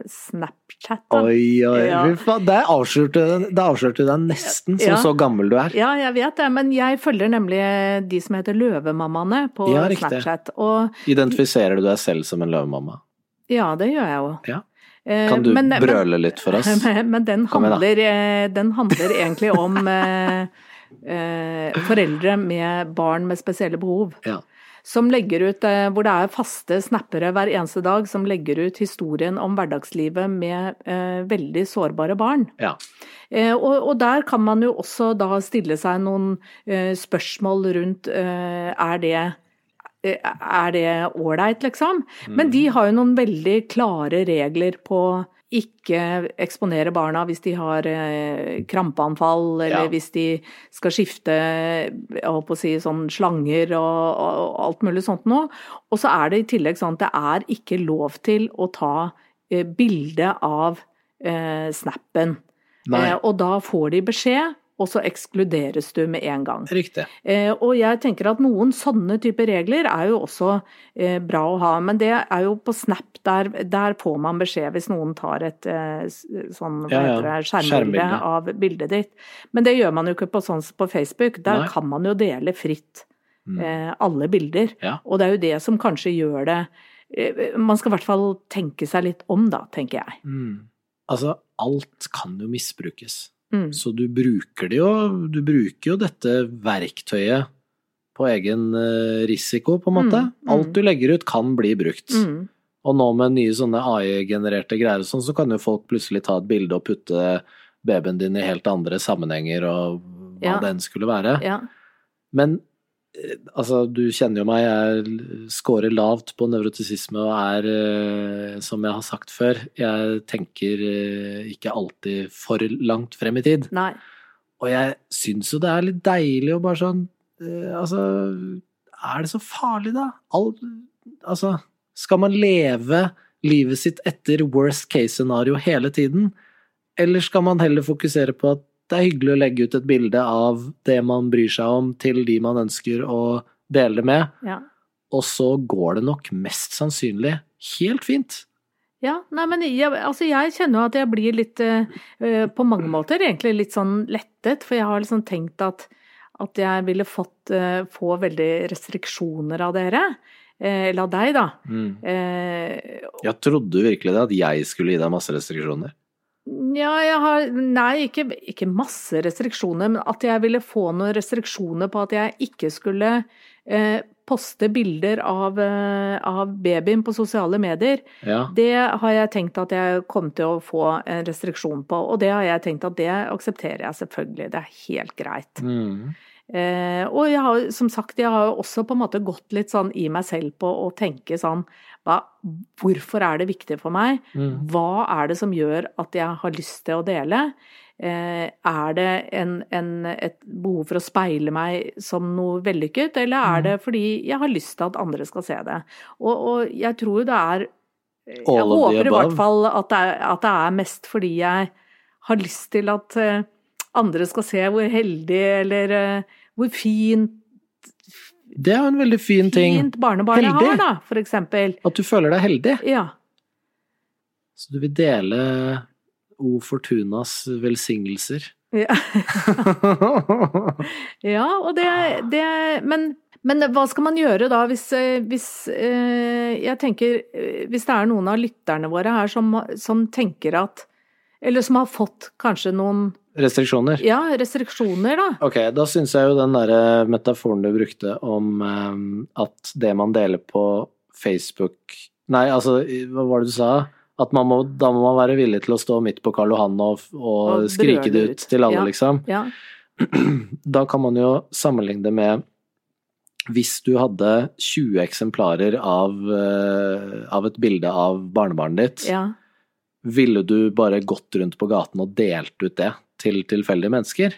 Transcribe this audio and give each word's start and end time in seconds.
Snapchat 0.07 1.01
da. 1.11 1.21
Oi, 1.23 1.63
oi, 1.67 1.87
Ja. 1.89 2.03
fy. 2.15 2.37
Der 2.45 2.63
avslørte, 2.63 3.23
det 3.49 3.63
avslørte 3.63 3.97
du 3.97 4.05
deg 4.05 4.19
nesten 4.29 4.79
som 4.79 4.89
Ja. 4.93 4.95
så 4.97 5.13
gammel 5.17 5.49
du 5.49 5.57
er. 5.57 5.69
Ja, 5.75 5.93
jeg 5.95 6.13
vet 6.15 6.35
det, 6.37 6.51
men 6.51 6.71
jeg 6.71 6.99
følger 6.99 7.29
nemlig 7.29 8.07
de 8.09 8.19
som 8.19 8.35
heter 8.35 8.53
Løvemammaene 8.53 9.53
på 9.53 9.73
Ja. 9.73 9.87
Snapchat. 9.89 10.49
Og 10.57 10.91
Identifiserer 11.05 11.75
du 11.75 11.81
deg 11.81 11.97
selv 11.97 12.23
som 12.25 12.41
en 12.41 12.49
løvemamma? 12.49 13.01
ja, 13.49 13.75
det 13.75 13.87
gjør 13.89 14.05
jeg 14.05 14.17
jo. 14.17 14.39
Ja. 14.47 14.61
Eh, 15.09 15.25
Kan 15.29 15.41
du 15.43 15.53
men- 15.53 15.69
men- 15.69 15.81
brøle 15.81 16.19
litt 16.21 16.39
for 16.39 16.53
oss? 16.59 16.67
Men, 16.85 17.09
men 17.09 17.23
den, 17.25 17.47
handler, 17.49 17.97
eh, 17.97 18.47
den 18.53 18.71
handler 18.77 19.09
egentlig 19.15 19.49
om 19.57 19.77
eh, 19.89 21.73
foreldre 21.87 22.37
med 22.37 22.93
barn 22.93 23.25
med 23.27 23.39
spesielle 23.41 23.79
behov. 23.81 24.13
Ja. 24.25 24.39
Som 24.85 25.09
legger 25.11 25.41
ut, 25.49 25.65
hvor 25.93 26.05
det 26.07 26.11
er 26.13 26.29
faste 26.31 26.77
snappere 26.81 27.33
hver 27.35 27.49
eneste 27.51 27.81
dag 27.83 28.07
som 28.07 28.23
legger 28.25 28.61
ut 28.69 28.77
historien 28.79 29.37
om 29.37 29.57
hverdagslivet 29.57 30.29
med 30.31 30.79
veldig 31.29 31.65
sårbare 31.67 32.15
barn. 32.17 32.45
Ja. 32.63 32.75
Eh, 33.29 33.51
og, 33.53 33.75
og 33.91 33.97
der 33.99 34.23
kan 34.25 34.41
man 34.41 34.63
jo 34.63 34.71
også 34.79 35.11
da 35.19 35.41
stille 35.45 35.75
seg 35.77 35.99
noen 36.05 36.37
spørsmål 36.95 37.67
rundt 37.75 38.07
er 38.13 39.03
det 39.03 39.17
er 40.03 40.71
det 40.71 40.87
ålreit, 41.19 41.63
liksom? 41.65 42.03
Men 42.31 42.51
de 42.53 42.67
har 42.71 42.87
jo 42.89 42.95
noen 42.99 43.15
veldig 43.17 43.57
klare 43.71 44.23
regler 44.27 44.77
på 44.85 45.25
ikke 45.49 46.29
eksponere 46.37 46.91
barna 46.93 47.23
hvis 47.25 47.41
de 47.41 47.55
har 47.57 47.87
eh, 47.89 48.59
krampeanfall, 48.69 49.55
eller 49.65 49.85
Ja. 49.85 49.87
hvis 49.89 50.11
de 50.13 50.25
skal 50.71 50.93
skifte 50.93 51.37
si, 52.55 52.75
sånn 52.79 53.07
slanger 53.09 53.73
og, 53.73 53.97
og, 54.13 54.37
og 54.43 54.59
alt 54.67 54.85
mulig 54.85 55.03
sånt 55.07 55.25
noe. 55.25 55.49
Og 55.89 55.97
så 55.97 56.11
er 56.13 56.29
det 56.29 56.39
i 56.43 56.47
tillegg 56.53 56.77
sånn 56.77 56.99
at 56.99 57.07
det 57.07 57.11
er 57.17 57.47
ikke 57.57 57.81
lov 57.81 58.19
til 58.21 58.45
å 58.57 58.69
ta 58.71 59.11
eh, 59.49 59.65
bilde 59.65 60.35
av 60.45 60.83
eh, 61.25 61.73
snappen. 61.73 62.37
Eh, 62.93 63.17
og 63.17 63.37
da 63.41 63.57
får 63.59 63.89
de 63.97 64.01
beskjed, 64.05 64.55
og 64.79 64.87
så 64.87 65.01
ekskluderes 65.03 65.91
du 65.93 66.05
med 66.07 66.23
en 66.23 66.43
gang. 66.47 66.65
riktig. 66.71 67.05
Eh, 67.23 67.51
og 67.51 67.75
jeg 67.77 67.99
tenker 68.01 68.29
at 68.31 68.39
noen 68.39 68.71
sånne 68.71 69.19
typer 69.21 69.45
regler 69.51 69.85
er 69.91 70.07
jo 70.09 70.21
også 70.23 70.61
eh, 70.95 71.19
bra 71.19 71.41
å 71.51 71.57
ha, 71.59 71.73
men 71.83 71.97
det 72.01 72.13
er 72.15 72.45
jo 72.45 72.55
på 72.55 72.73
Snap, 72.73 73.19
der, 73.27 73.49
der 73.67 73.93
får 73.99 74.17
man 74.23 74.39
beskjed 74.39 74.71
hvis 74.73 74.87
noen 74.89 75.13
tar 75.19 75.43
et 75.43 75.65
eh, 75.67 76.07
sånn, 76.55 76.85
Ja, 76.89 77.03
ja. 77.19 77.35
skjermbilde 77.43 78.21
av 78.31 78.49
bildet 78.59 78.89
ditt. 78.95 79.11
Men 79.51 79.67
det 79.67 79.75
gjør 79.77 79.91
man 79.99 80.07
jo 80.07 80.15
ikke 80.15 80.31
på 80.31 80.41
sånn 80.41 80.63
som 80.63 80.75
på 80.79 80.87
Facebook, 80.89 81.41
der 81.43 81.65
Nei. 81.65 81.67
kan 81.75 81.87
man 81.91 82.07
jo 82.07 82.15
dele 82.17 82.55
fritt 82.55 83.05
Mm. 83.49 83.59
eh, 83.65 83.93
alle 84.03 84.27
bilder. 84.29 84.73
Ja. 84.83 84.97
Og 85.09 85.17
det 85.17 85.25
er 85.25 85.31
jo 85.31 85.37
det 85.41 85.61
som 85.63 85.77
kanskje 85.81 86.11
gjør 86.13 86.45
det 86.45 86.57
eh, 87.17 87.55
Man 87.57 87.77
skal 87.79 87.89
i 87.89 87.95
hvert 87.95 88.05
fall 88.05 88.25
tenke 88.51 88.85
seg 88.85 89.03
litt 89.07 89.23
om, 89.31 89.47
da, 89.49 89.63
tenker 89.73 90.03
jeg. 90.03 90.19
Mm. 90.27 90.67
Altså, 91.09 91.33
alt 91.57 92.09
kan 92.13 92.35
jo 92.37 92.47
misbrukes. 92.51 93.31
Mm. 93.53 93.69
Så 93.73 93.91
du 93.97 94.03
bruker 94.13 94.69
det 94.69 94.77
jo 94.77 94.89
Du 95.33 95.39
bruker 95.41 95.95
jo 95.95 95.95
dette 95.97 96.33
verktøyet 96.61 97.47
på 98.19 98.27
egen 98.27 98.73
eh, 98.75 99.23
risiko, 99.29 99.77
på 99.79 99.89
en 99.89 99.95
måte. 99.95 100.19
Mm, 100.19 100.31
mm. 100.43 100.49
Alt 100.51 100.73
du 100.75 100.81
legger 100.83 101.13
ut, 101.15 101.23
kan 101.25 101.53
bli 101.55 101.71
brukt. 101.79 102.11
Mm. 102.11 102.49
Og 102.83 102.95
nå 102.99 103.05
med 103.15 103.37
nye 103.37 103.53
sånne 103.55 103.79
AI-genererte 103.79 104.75
greier 104.79 104.99
og 105.05 105.07
sånn, 105.07 105.23
så 105.23 105.31
kan 105.37 105.49
jo 105.55 105.59
folk 105.61 105.85
plutselig 105.87 106.25
ta 106.27 106.35
et 106.41 106.47
bilde 106.49 106.75
og 106.75 106.83
putte 106.89 107.39
babyen 107.87 108.19
din 108.19 108.35
i 108.35 108.43
helt 108.43 108.67
andre 108.67 108.99
sammenhenger 108.99 109.63
og 109.69 110.01
hva 110.39 110.45
Ja. 110.45 110.59
det 110.59 110.69
enn 110.73 110.83
skulle 110.83 111.07
være. 111.07 111.37
Ja. 111.43 111.61
Men 112.35 112.59
altså, 113.53 113.83
du 113.89 114.07
kjenner 114.15 114.43
jo 114.43 114.47
meg, 114.49 114.63
jeg 114.63 115.49
scorer 115.53 115.93
lavt 115.93 116.33
på 116.39 116.47
nevrotisisme 116.51 117.19
og 117.21 117.33
er, 117.35 117.67
eh, 117.69 118.57
som 118.63 118.83
jeg 118.85 118.95
har 118.95 119.05
sagt 119.05 119.33
før, 119.33 119.59
jeg 119.79 120.21
tenker 120.29 120.83
eh, 120.85 121.51
ikke 121.53 121.73
alltid 121.73 122.33
for 122.33 122.63
langt 122.79 123.17
frem 123.19 123.39
i 123.41 123.45
tid. 123.45 123.69
Nei. 123.75 123.91
Og 124.59 124.71
jeg 124.71 124.97
syns 125.13 125.53
jo 125.53 125.61
det 125.63 125.71
er 125.71 125.87
litt 125.87 126.03
deilig 126.03 126.55
å 126.57 126.61
bare 126.63 126.81
sånn 126.81 127.05
eh, 127.43 127.71
Altså, 127.79 128.03
er 128.99 129.23
det 129.23 129.31
så 129.31 129.41
farlig, 129.43 129.95
da? 129.95 130.09
All, 130.35 130.51
altså, 131.23 131.57
skal 131.95 132.23
man 132.25 132.35
leve 132.35 133.07
livet 133.45 133.79
sitt 133.79 134.01
etter 134.07 134.43
worst 134.43 134.89
case-scenario 134.91 135.59
hele 135.59 135.91
tiden? 135.95 136.33
Eller 136.99 137.23
skal 137.23 137.45
man 137.47 137.61
heller 137.63 137.85
fokusere 137.85 138.35
på 138.35 138.57
at 138.57 138.65
det 138.89 138.97
er 138.97 139.05
hyggelig 139.07 139.33
å 139.35 139.39
legge 139.39 139.63
ut 139.69 139.75
et 139.79 139.87
bilde 139.89 140.21
av 140.25 140.63
det 140.85 140.99
man 141.05 141.29
bryr 141.31 141.49
seg 141.53 141.65
om, 141.79 141.93
til 142.01 142.23
de 142.25 142.39
man 142.43 142.57
ønsker 142.65 143.03
å 143.05 143.19
dele 143.69 144.01
det 144.01 144.05
med, 144.09 144.27
Ja. 144.45 144.59
og 145.13 145.23
så 145.23 145.51
går 145.69 145.99
det 145.99 146.03
nok 146.07 146.31
mest 146.33 146.73
sannsynlig 146.77 147.35
helt 147.77 148.03
fint. 148.07 148.45
Ja, 149.01 149.21
nei, 149.31 149.45
men 149.47 149.61
jeg, 149.63 149.87
altså 149.93 150.25
jeg 150.27 150.51
kjenner 150.57 150.81
jo 150.81 150.87
at 150.89 150.95
jeg 150.99 151.07
blir 151.11 151.37
litt, 151.37 151.59
eh, 151.61 151.85
på 152.51 152.65
mange 152.67 152.89
måter 152.91 153.21
egentlig 153.21 153.53
litt 153.55 153.71
sånn 153.77 154.07
lettet, 154.11 154.65
for 154.67 154.75
jeg 154.75 154.83
har 154.89 154.99
liksom 154.99 155.21
tenkt 155.23 155.61
at, 155.63 155.85
at 156.39 156.59
jeg 156.59 156.83
ville 156.89 157.05
fått, 157.07 157.51
eh, 157.53 157.85
få 157.93 158.17
veldig 158.19 158.67
restriksjoner 158.73 159.61
av 159.61 159.73
dere, 159.77 160.01
eh, 160.59 160.89
eller 160.89 161.03
av 161.05 161.09
deg 161.13 161.33
da. 161.37 161.45
Eh, 162.03 162.99
Jeg 163.23 163.39
trodde 163.41 163.85
virkelig 163.85 164.13
det, 164.13 164.21
at 164.27 164.35
jeg 164.35 164.65
skulle 164.67 164.91
gi 164.91 164.99
deg 164.99 165.11
masse 165.11 165.31
restriksjoner. 165.31 165.93
Ja, 166.75 166.93
jeg 167.05 167.19
har, 167.23 167.49
nei, 167.55 167.93
ikke, 168.07 168.27
ikke 168.51 168.67
masse 168.69 169.21
restriksjoner, 169.25 169.91
men 169.95 170.03
at 170.05 170.23
jeg 170.25 170.43
ville 170.43 170.61
få 170.63 170.89
noen 170.91 171.13
restriksjoner 171.15 171.91
på 171.91 172.05
at 172.05 172.15
jeg 172.15 172.49
ikke 172.49 172.71
skulle 172.73 173.11
eh, 173.65 173.99
poste 174.29 174.69
bilder 174.69 175.21
av, 175.25 175.59
eh, 175.59 176.15
av 176.27 176.51
babyen 176.61 177.03
på 177.05 177.13
sosiale 177.17 177.59
medier. 177.61 178.03
Ja. 178.21 178.43
Det 178.55 178.73
har 179.01 179.15
jeg 179.15 179.31
tenkt 179.33 179.57
at 179.61 179.73
jeg 179.73 180.03
kom 180.11 180.29
til 180.37 180.57
å 180.57 180.63
få 180.63 180.85
en 180.99 181.25
restriksjon 181.27 181.85
på, 181.89 182.01
og 182.13 182.19
det 182.21 182.31
har 182.33 182.45
jeg 182.45 182.65
tenkt 182.67 182.87
at 182.87 182.97
det 182.99 183.09
aksepterer 183.09 183.87
jeg 183.87 184.01
selvfølgelig, 184.03 184.51
det 184.53 184.61
er 184.61 184.75
helt 184.83 185.15
greit. 185.19 185.63
Mm. 185.65 186.11
Eh, 186.49 187.03
og 187.05 187.27
jeg 187.29 187.41
har, 187.45 187.67
som 187.75 187.89
sagt, 187.93 188.17
jeg 188.17 188.29
har 188.33 188.55
også 188.57 188.81
på 188.89 188.95
en 188.95 189.03
måte 189.03 189.19
gått 189.21 189.53
litt 189.53 189.69
sånn 189.69 189.91
i 189.93 190.07
meg 190.09 190.25
selv 190.25 190.55
på 190.57 190.69
å 190.87 190.87
tenke 190.97 191.37
sånn 191.37 191.61
hva, 192.07 192.23
Hvorfor 192.79 193.21
er 193.21 193.41
det 193.41 193.49
viktig 193.51 193.75
for 193.81 193.91
meg? 193.93 194.21
Mm. 194.33 194.65
Hva 194.71 195.03
er 195.19 195.29
det 195.29 195.35
som 195.37 195.51
gjør 195.53 195.89
at 196.01 196.15
jeg 196.17 196.39
har 196.41 196.55
lyst 196.55 196.85
til 196.87 197.01
å 197.01 197.05
dele? 197.05 197.41
Eh, 197.99 198.47
er 198.49 198.93
det 198.95 199.09
en, 199.35 199.57
en, 199.75 199.89
et 200.09 200.37
behov 200.47 200.87
for 200.87 200.97
å 200.97 201.03
speile 201.03 201.51
meg 201.51 201.99
som 202.01 202.31
noe 202.37 202.61
vellykket, 202.65 203.19
eller 203.19 203.37
er 203.37 203.59
Mm. 203.59 203.65
det 203.67 203.75
fordi 203.83 204.03
jeg 204.25 204.39
har 204.39 204.47
lyst 204.49 204.77
til 204.79 204.87
at 204.87 204.95
andre 205.03 205.25
skal 205.27 205.43
se 205.43 205.57
det? 205.67 205.81
Og, 206.21 206.33
og 206.33 206.71
jeg 206.71 206.97
tror 206.97 207.27
det 207.27 207.35
er 207.35 207.67
Jeg 208.29 208.45
håper 208.45 209.05
i 209.05 209.13
hvert 209.13 209.35
fall 209.37 209.65
at 209.67 209.89
det, 209.89 209.97
er, 209.99 210.17
at 210.31 210.41
det 210.41 210.49
er 210.55 210.71
mest 210.79 211.07
fordi 211.11 211.31
jeg 211.41 211.71
har 212.29 212.35
lyst 212.37 212.71
til 212.71 212.89
at 212.89 213.17
eh, 213.17 213.43
andre 213.99 214.25
skal 214.29 214.43
se 214.45 214.63
hvor 214.69 214.85
heldig 214.93 215.43
eller 215.59 215.91
eh, 215.97 216.37
hvor 216.59 216.69
fint, 216.75 217.31
Det 218.59 218.73
er 218.75 218.81
jo 218.83 218.89
en 218.91 218.99
veldig 218.99 219.19
fin 219.23 219.49
ting. 219.55 219.77
fint 219.79 219.95
barnebarn 220.01 220.43
jeg 220.43 220.51
Heldig. 220.51 220.69
har, 220.73 220.77
da, 220.81 220.89
for 221.07 221.19
eksempel. 221.21 221.77
At 221.85 221.95
du 221.95 222.03
føler 222.03 222.33
deg 222.33 222.41
heldig. 222.43 222.73
Ja. 222.89 223.05
Så 224.59 224.73
du 224.73 224.79
vil 224.83 224.91
dele 224.91 225.39
O 226.39 226.57
Fortunas 226.63 227.45
velsignelser. 227.61 228.49
Ja. 228.75 228.91
Ja, 231.25 231.47
og 231.63 231.73
det, 231.77 231.85
det 232.31 232.43
men, 232.87 233.13
men 233.47 233.63
hva 233.73 233.85
skal 233.89 234.05
man 234.09 234.19
gjøre 234.19 234.49
da 234.51 234.59
hvis, 234.69 234.83
eh, 234.95 235.19
hvis 235.25 235.47
eh, 235.73 236.59
Jeg 236.61 236.77
tenker 236.81 237.15
eh, 237.33 237.63
Hvis 237.71 237.87
det 237.87 237.95
er 237.95 238.09
noen 238.11 238.29
av 238.31 238.37
lytterne 238.39 238.91
våre 238.91 239.13
her 239.15 239.31
som, 239.31 239.55
som 239.79 240.05
tenker 240.13 240.57
at 240.61 240.85
Eller 241.41 241.65
som 241.65 241.79
har 241.81 241.89
fått 241.89 242.29
kanskje 242.41 242.75
noen 242.77 243.09
Restriksjoner. 243.39 244.01
ja, 244.03 244.19
restriksjoner, 244.39 245.15
da. 245.19 245.27
Ok, 245.47 245.57
da 245.75 245.85
syns 245.89 246.13
jeg 246.17 246.27
jo 246.29 246.35
den 246.37 246.53
derre 246.57 247.05
metaforen 247.07 247.61
du 247.63 247.69
brukte 247.75 248.17
om 248.25 248.61
um, 248.61 249.27
at 249.39 249.71
det 249.79 249.93
man 249.95 250.11
deler 250.15 250.41
på 250.43 250.63
Facebook 251.15 251.95
Nei, 252.29 252.45
altså, 252.53 252.83
hva 253.09 253.23
var 253.25 253.41
det 253.41 253.49
du 253.49 253.55
sa? 253.55 253.69
At 254.21 254.33
man 254.35 254.45
må, 254.51 254.59
da 254.77 254.91
må 254.93 254.99
man 255.01 255.15
være 255.17 255.37
villig 255.39 255.63
til 255.65 255.73
å 255.73 255.79
stå 255.81 255.95
midt 256.05 256.19
på 256.21 256.29
Karl 256.35 256.51
Johan 256.53 256.75
og, 256.83 256.99
og, 257.15 257.63
Og 257.63 257.69
skrike 257.73 258.11
det 258.13 258.21
ut 258.27 258.35
ut. 258.35 258.43
til 258.51 258.63
alle, 258.67 258.83
Ja. 258.83 258.85
liksom. 258.85 259.23
Ja. 259.31 259.45
Da 260.77 260.85
kan 260.85 261.01
man 261.01 261.17
jo 261.17 261.31
sammenligne 261.55 262.03
det 262.05 262.13
med 262.13 262.43
hvis 263.49 263.79
du 263.81 263.95
hadde 263.97 264.51
20 264.61 264.99
eksemplarer 265.01 265.79
av, 265.81 266.11
eh, 266.37 267.23
av 267.33 267.47
et 267.49 267.55
bilde 267.57 267.89
av 267.89 268.19
barnebarnet 268.35 268.77
ditt, 268.83 269.07
ja. 269.09 269.23
Ville 270.03 270.43
du 270.47 270.69
bare 270.71 271.01
gått 271.03 271.35
rundt 271.35 271.57
på 271.59 271.67
gaten 271.69 271.99
og 272.03 272.13
delt 272.15 272.55
ut 272.63 272.75
det 272.79 272.93
til 273.19 273.41
tilfeldige 273.43 273.91
mennesker? 273.91 274.33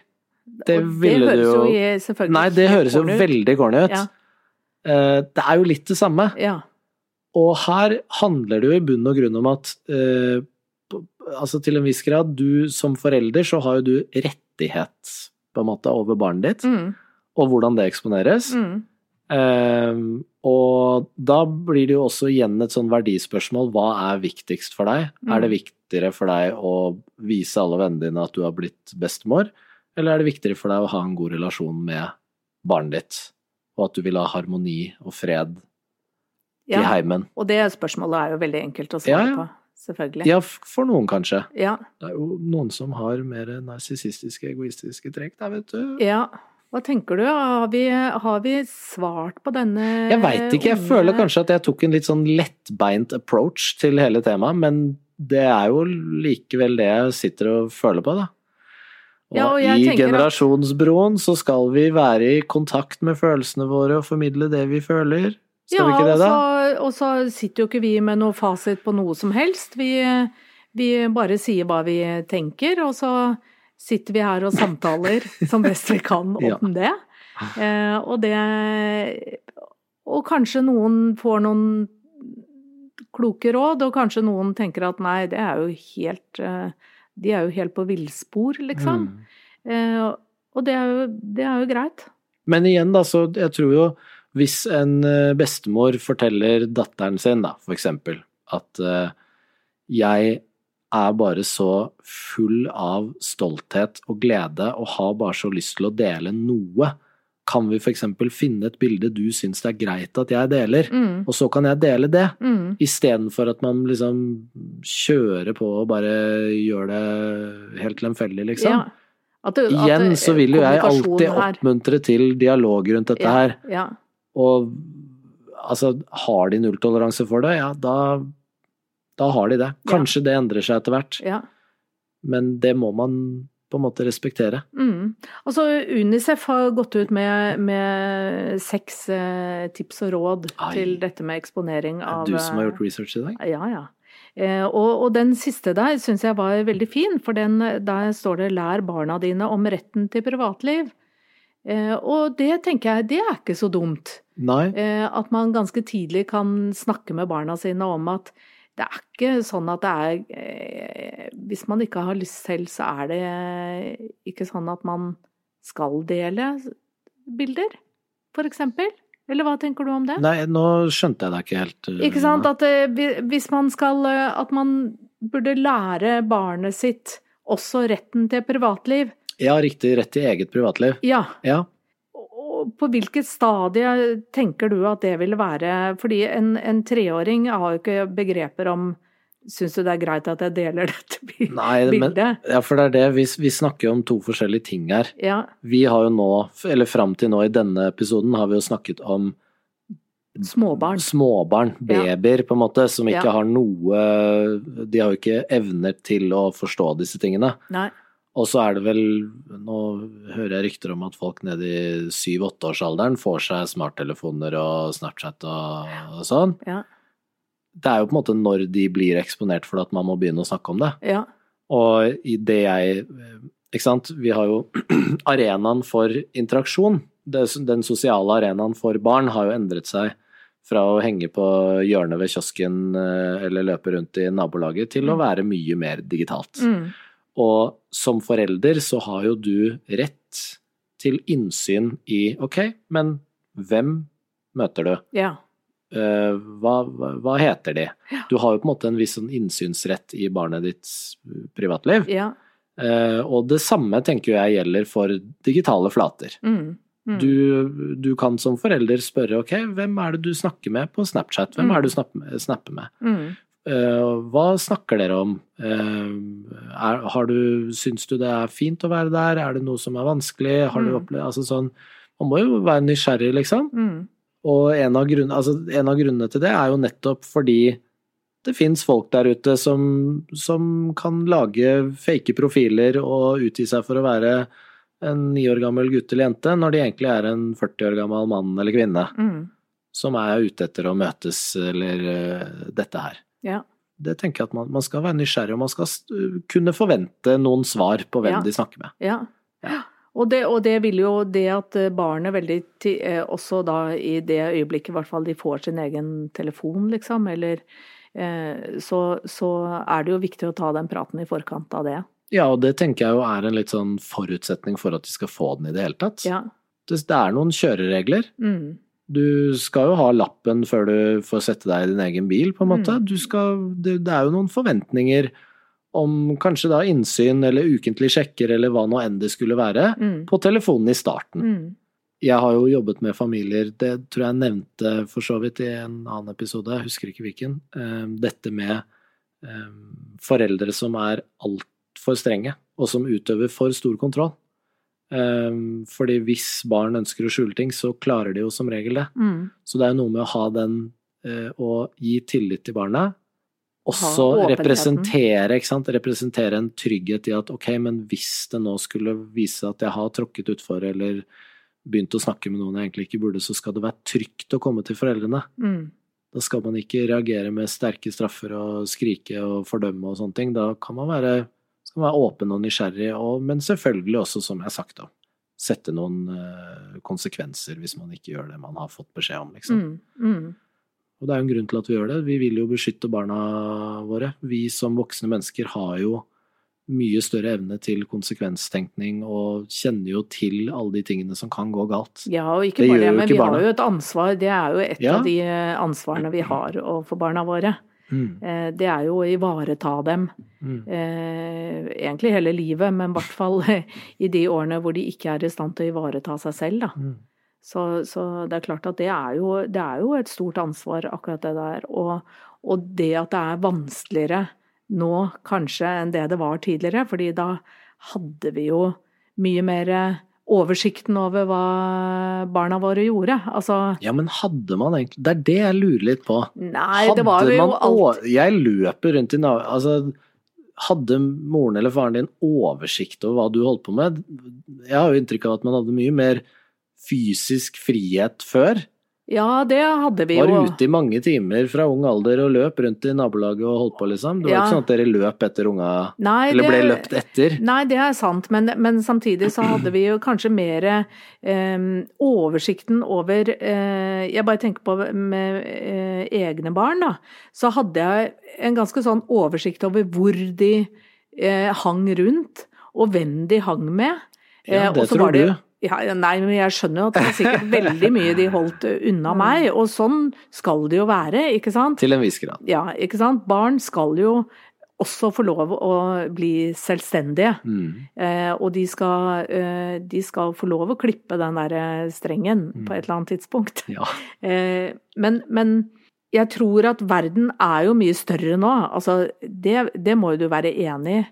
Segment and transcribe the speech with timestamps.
[0.65, 3.93] Det det høres du jo jo selvfølgelig Nei, det høres jo veldig corny ut.
[3.95, 4.05] Ja.
[4.85, 6.31] Eh, Det er jo litt det samme.
[6.41, 6.59] Ja.
[7.37, 10.41] Og her handler det jo i bunn og grunn om at eh,
[11.39, 13.95] altså til en viss grad, du som forelder så har jo du
[14.25, 15.13] rettighet
[15.53, 16.93] på en måte over barnet ditt, Mm,
[17.37, 18.51] og hvordan det eksponeres.
[18.55, 18.83] mm,
[19.31, 20.01] Eh,
[20.51, 23.69] og da blir det jo også igjen et sånn verdispørsmål.
[23.75, 25.11] Hva er viktigst for deg?
[25.21, 25.33] Mm.
[25.35, 26.73] Er det viktigere for deg å
[27.29, 29.51] vise alle vennene dine at du har blitt bestemor,
[29.97, 32.15] eller er det viktigere for deg å ha en god relasjon med
[32.67, 33.21] barnet ditt,
[33.77, 35.55] og at du vil ha harmoni og fred
[36.71, 36.85] i ja.
[36.89, 37.27] heimen?
[37.35, 39.41] Og det spørsmålet er jo veldig enkelt å svare Ja, ja.
[39.41, 39.49] på.
[39.81, 40.25] Selvfølgelig.
[40.29, 41.39] Ja, for noen kanskje.
[41.57, 41.71] Ja.
[41.97, 45.97] Det er jo noen som har mer narsissistiske, egoistiske trekk der, vet du.
[46.03, 46.25] ja.
[46.71, 47.25] Hva tenker du?
[47.27, 51.49] Har vi, har vi svart på denne Jeg veit ikke, jeg unge- føler kanskje at
[51.57, 54.77] jeg tok en litt sånn lettbeint approach til hele temaet, men
[55.19, 58.29] det er jo likevel det jeg sitter og føler på, da.
[59.31, 63.97] Og, Ja, og i generasjonsbroen at- så skal vi være i kontakt med følelsene våre
[63.99, 65.35] og formidle det vi føler.
[65.71, 66.27] Skal vi ikke det, da?
[66.27, 69.75] Ja, og så sitter jo ikke vi med noe fasit på noe som helst.
[69.77, 70.03] Vi,
[70.75, 73.37] vi bare sier hva vi tenker, og så
[73.81, 76.59] sitter vi her og samtaler som best vi kan om Ja.
[76.61, 76.91] det.
[77.57, 78.35] Eh, og det
[80.05, 81.65] Og kanskje noen får noen
[83.15, 86.71] kloke råd, og kanskje noen tenker at nei, det er jo helt eh,
[87.21, 89.07] De er jo helt på villspor, liksom.
[89.09, 89.41] Mm.
[89.67, 90.05] Eh,
[90.51, 92.05] og det er, jo, det er jo greit.
[92.49, 93.85] Men igjen, da, så jeg tror jo
[94.37, 98.21] hvis en eh, bestemor forteller datteren sin, da, for eksempel,
[98.55, 99.11] at eh,
[99.91, 100.37] jeg
[100.93, 105.95] er bare så full av stolthet og glede og har bare så lyst til å
[105.95, 106.91] dele noe,
[107.51, 111.23] kan vi eksempel finne et bilde du syns det er greit at jeg deler, Mm,
[111.27, 114.21] og så kan jeg dele det, mm, istedenfor at man liksom
[114.85, 116.13] kjører på og bare
[116.53, 118.71] gjør det helt lemfeldig, liksom.
[118.71, 118.85] ja.
[119.43, 123.21] At det- at Igjen så vil jo jeg alltid her- oppmuntre til dialog rundt dette
[123.25, 123.55] ja, her.
[123.67, 123.89] Ja.
[124.35, 124.71] Og
[125.67, 128.19] altså, har de nulltoleranse for det, ja, da,
[129.19, 129.71] da har de det.
[129.73, 129.89] Ja.
[129.91, 131.41] Kanskje det endrer seg etter hvert, ja.
[132.23, 133.17] men det må man
[133.71, 134.65] på en måte respektere.
[134.75, 135.13] Mm.
[135.47, 135.63] Altså,
[135.95, 140.73] Unicef har gått ut med, med seks eh, tips og råd Ai.
[140.75, 143.37] til dette med eksponering Er av det du som har eh, gjort research i dag?
[143.47, 143.85] Ja, ja.
[144.35, 148.43] Eh, og, og den siste der syns jeg var veldig fin, for den, der står
[148.43, 150.91] det 'lær barna dine om retten til privatliv'.
[151.67, 154.19] Eh, og det tenker jeg, det er ikke så dumt.
[154.41, 154.71] Nei?
[154.73, 158.31] Eh, at man ganske tidlig kan snakke med barna sine om at
[158.79, 162.87] det er ikke sånn at det er eh, Hvis man ikke har lyst selv, så
[163.01, 163.21] er det
[164.31, 165.15] ikke sånn at man
[165.65, 166.55] skal dele
[167.37, 167.75] bilder,
[168.35, 168.89] for eksempel.
[169.31, 170.17] Eller hva tenker du om det?
[170.23, 171.89] Nei, nå skjønte jeg deg ikke helt.
[171.91, 172.47] uh, Ikke sant?
[172.49, 174.73] At eh, hvis man skal eh, At man
[175.21, 177.19] burde lære barnet sitt
[177.51, 179.11] også retten til privatliv.
[179.41, 179.93] Ja, riktig.
[179.97, 180.97] Rett til eget privatliv.
[181.05, 181.23] Ja.
[181.45, 181.61] Ja.
[182.79, 185.95] På hvilket stadie tenker du at det vil være?
[186.01, 188.91] Fordi en, en treåring har jo ikke begreper om
[189.49, 191.55] Syns du det er greit at jeg deler dette bildet?
[191.57, 192.11] Nei, men,
[192.45, 193.05] ja, for det er det.
[193.15, 195.09] Vi, vi snakker jo om to forskjellige ting her.
[195.17, 195.39] Ja.
[195.65, 196.27] Vi har jo nå,
[196.69, 199.31] eller fram til nå i denne episoden, har vi jo snakket om
[200.45, 201.01] Småbarn.
[201.01, 203.31] småbarn, babyer på en måte, som ikke Ja.
[203.31, 207.55] har noe De har jo ikke evner til å forstå disse tingene.
[207.69, 207.89] Nei.
[208.39, 208.99] Og så er det vel
[209.65, 209.77] Nå
[210.37, 211.81] hører jeg rykter om at folk nede i
[212.15, 216.53] syv-åtteårsalderen får seg smarttelefoner og Snapchat og, og sånn.
[216.67, 216.81] Ja.
[217.75, 220.43] Det er jo på en måte når de blir eksponert for at man må begynne
[220.43, 220.93] å snakke om det.
[221.07, 221.25] Ja.
[221.71, 223.05] Og i det jeg
[223.71, 224.57] Ikke sant, vi har jo
[225.31, 227.01] arenaen for interaksjon.
[227.31, 230.15] Den sosiale arenaen for barn har jo endret seg
[230.67, 231.45] fra å henge på
[231.87, 235.21] hjørnet ved kiosken eh, eller løpe rundt i nabolaget til å Mm.
[235.23, 236.59] være mye mer digitalt.
[236.61, 236.91] Mm.
[237.39, 240.41] Og som forelder så har jo du rett
[241.01, 242.59] til innsyn i ok,
[242.93, 243.19] men
[243.57, 244.03] hvem
[244.57, 244.93] møter du?
[245.17, 245.31] Ja.
[245.91, 247.87] Eh, hva, hva, heter de?
[248.11, 248.21] Ja.
[248.29, 251.15] Du har jo på en måte en viss sånn innsynsrett i barnet ditts
[251.57, 252.07] privatliv.
[252.11, 252.29] Ja.
[252.79, 255.11] Eh, og det samme tenker jeg gjelder for
[255.47, 256.37] digitale flater.
[256.45, 256.77] Mm.
[257.09, 257.17] Mm.
[257.17, 261.57] Du, du kan som forelder spørre ok, hvem er det du snakker med på Snapchat?
[261.57, 261.75] Hvem Mm.
[261.75, 262.91] er det du snapper, snapper med?
[263.69, 265.35] Eh, hva snakker dere om?
[265.61, 266.07] Eh,
[266.73, 269.37] er, har du, syns du det er fint å være der?
[269.37, 270.55] Er det noe som er vanskelig?
[270.73, 271.01] Har du Mm.
[271.05, 271.71] opplevd altså sånn,
[272.21, 273.71] Man må jo være nysgjerrig, liksom.
[273.73, 274.07] Mm.
[274.45, 277.79] Og en av, grunn, altså, en av grunnene til det er jo nettopp fordi
[278.45, 283.95] det fins folk der ute som, som kan lage fake profiler og utgi seg for
[283.97, 284.47] å være
[285.01, 288.27] en ni år gammel gutt eller jente, når de egentlig er en 40 år gammel
[288.29, 289.49] mann eller kvinne Mm.
[289.93, 293.17] som er ute etter å møtes eller uh, dette her.
[293.45, 293.61] Ja.
[294.01, 295.89] Det tenker jeg at man, man skal være nysgjerrig, og man skal
[296.49, 298.41] kunne forvente noen svar på hvem Ja.
[298.45, 298.95] de snakker med.
[299.03, 299.19] Ja.
[300.11, 302.57] Og det, og det vil jo det at eh, barnet veldig
[302.97, 307.29] eh, også da i det øyeblikket i hvert fall de får sin egen telefon, liksom,
[307.31, 307.61] eller
[308.13, 309.51] eh, så, så
[309.85, 312.01] er det jo viktig å ta den praten i forkant av det.
[312.31, 315.31] Ja, og det tenker jeg jo er en litt sånn forutsetning for at de skal
[315.31, 316.25] få den i det hele tatt.
[316.27, 316.41] Ja.
[316.89, 318.27] Det, det er noen kjøreregler.
[318.41, 318.79] Mm.
[319.11, 320.97] Du skal jo ha lappen før du
[321.27, 322.95] får sette deg i din egen bil, på en måte.
[323.01, 323.07] Mm.
[323.09, 325.31] Du skal, det, det er jo noen forventninger
[325.99, 330.25] om kanskje da innsyn eller ukentlig sjekker eller hva nå enn det skulle være, Mm.
[330.29, 331.41] på telefonen i starten.
[331.43, 331.65] Mm.
[332.21, 336.05] Jeg har jo jobbet med familier, det tror jeg nevnte for så vidt i en
[336.05, 338.83] annen episode, jeg husker ikke hvilken, eh, dette med
[339.43, 339.71] eh,
[340.21, 344.31] foreldre som er altfor strenge, og som utøver for stor kontroll.
[345.11, 349.07] Eh, Fordi hvis barn ønsker å skjule ting, så klarer de jo som regel det.
[349.15, 349.49] Mm.
[349.67, 350.81] Så det er noe med å ha den,
[351.21, 353.11] og å gi tillit til barna,
[353.89, 355.57] også representere,
[355.95, 360.11] representere en trygghet i at ok, men hvis det nå skulle vise at jeg har
[360.13, 361.23] tråkket utfor eller
[361.81, 364.61] begynt å snakke med noen jeg egentlig ikke burde, så skal det være trygt å
[364.61, 365.41] komme til foreldrene.
[365.57, 365.81] Mm.
[366.31, 370.53] Da skal man ikke reagere med sterke straffer og skrike og fordømme og sånne ting.
[370.55, 371.33] Da kan man være,
[371.91, 375.09] skal være åpen og nysgjerrig, og, men selvfølgelig også, som jeg har sagt, da,
[375.61, 379.77] sette noen uh, konsekvenser hvis man ikke gjør det man har fått beskjed om, liksom.
[380.17, 380.25] Mm.
[380.25, 380.49] Mm.
[381.21, 382.19] Og det er jo en grunn til at vi gjør det.
[382.25, 383.35] Vi vil jo beskytte barna
[384.09, 384.31] våre.
[384.41, 386.23] Vi som voksne mennesker har jo
[386.91, 391.85] mye større evne til konsekvenstenkning og kjenner jo til alle de tingene som kan gå
[391.91, 392.23] galt.
[392.25, 393.53] Ja, og ikke Det bare det, men vi barna.
[393.59, 394.33] har jo et ansvar.
[394.41, 395.13] Det er jo et Ja.
[395.19, 397.75] av de eh, ansvarene vi har overfor barna våre.
[398.11, 398.29] Mm.
[398.43, 400.29] Eh, Det er jo å ivareta dem.
[400.61, 400.79] Mm.
[400.87, 403.61] Eh, egentlig hele livet, men i hvert fall
[404.25, 406.85] i de årene hvor de ikke er i stand til å ivareta seg selv.
[406.85, 406.91] Da.
[406.95, 407.17] Mm.
[407.61, 411.05] Så, så det er klart at det er, jo, det er jo et stort ansvar,
[411.13, 411.85] akkurat det der.
[411.89, 412.19] Og,
[412.63, 414.41] og det at det er vanskeligere
[414.91, 415.13] nå
[415.47, 417.53] kanskje enn det det var tidligere, fordi da
[418.11, 418.81] hadde vi jo
[419.41, 419.91] mye mer
[420.51, 421.61] oversikten over hva
[422.51, 423.37] barna våre gjorde.
[423.51, 426.41] Altså Ja, men hadde man egentlig Det er det jeg lurer litt på.
[426.55, 429.61] Nei, det var jo man alt Jeg løper rundt i nav...
[429.77, 430.13] Altså,
[430.87, 434.17] hadde moren eller faren din oversikt over hva du holdt på med?
[434.87, 436.41] Jeg har jo inntrykk av at man hadde mye mer
[437.01, 438.81] fysisk frihet før.
[439.31, 440.43] Ja, det hadde vi jo.
[440.49, 443.95] Var ute i mange timer fra ung alder og løp rundt i nabolaget og holdt
[444.01, 444.41] på, liksom.
[444.43, 444.63] Det var Ja.
[444.65, 447.55] ikke sånn at dere løp etter unga Nei, Eller ble det- løpt etter.
[447.61, 450.83] Nei, det er sant, men, men samtidig så hadde vi jo kanskje mer
[451.41, 451.77] eh,
[452.19, 457.13] oversikten over eh, Jeg bare tenker på med eh, egne barn, da.
[457.55, 460.73] Så hadde jeg en ganske sånn oversikt over hvor de
[461.39, 464.19] eh, hang rundt, og hvem de hang med.
[464.67, 465.55] Ja, Eh, det tror var det- du.
[465.81, 469.31] Ja, nei, men jeg skjønner jo at det er sikkert veldig mye de holdt unna
[469.37, 471.97] meg, og sånn skal det jo være, ikke sant?
[472.03, 472.61] Til en viss grad.
[472.69, 473.47] Ja, ikke sant.
[473.49, 474.35] Barn skal jo
[475.01, 475.93] også få lov å
[476.29, 477.55] bli selvstendige.
[477.65, 477.87] Mm.
[478.21, 482.67] Eh, og de skal, eh, de skal få lov å klippe den der eh, strengen
[482.75, 482.85] Mm.
[482.85, 483.81] på et eller annet tidspunkt.
[483.89, 484.05] Ja.
[484.45, 485.73] Eh, men, men
[486.33, 488.69] jeg tror at verden er jo mye større nå.
[488.93, 491.25] Altså, det, det må jo du være enig i.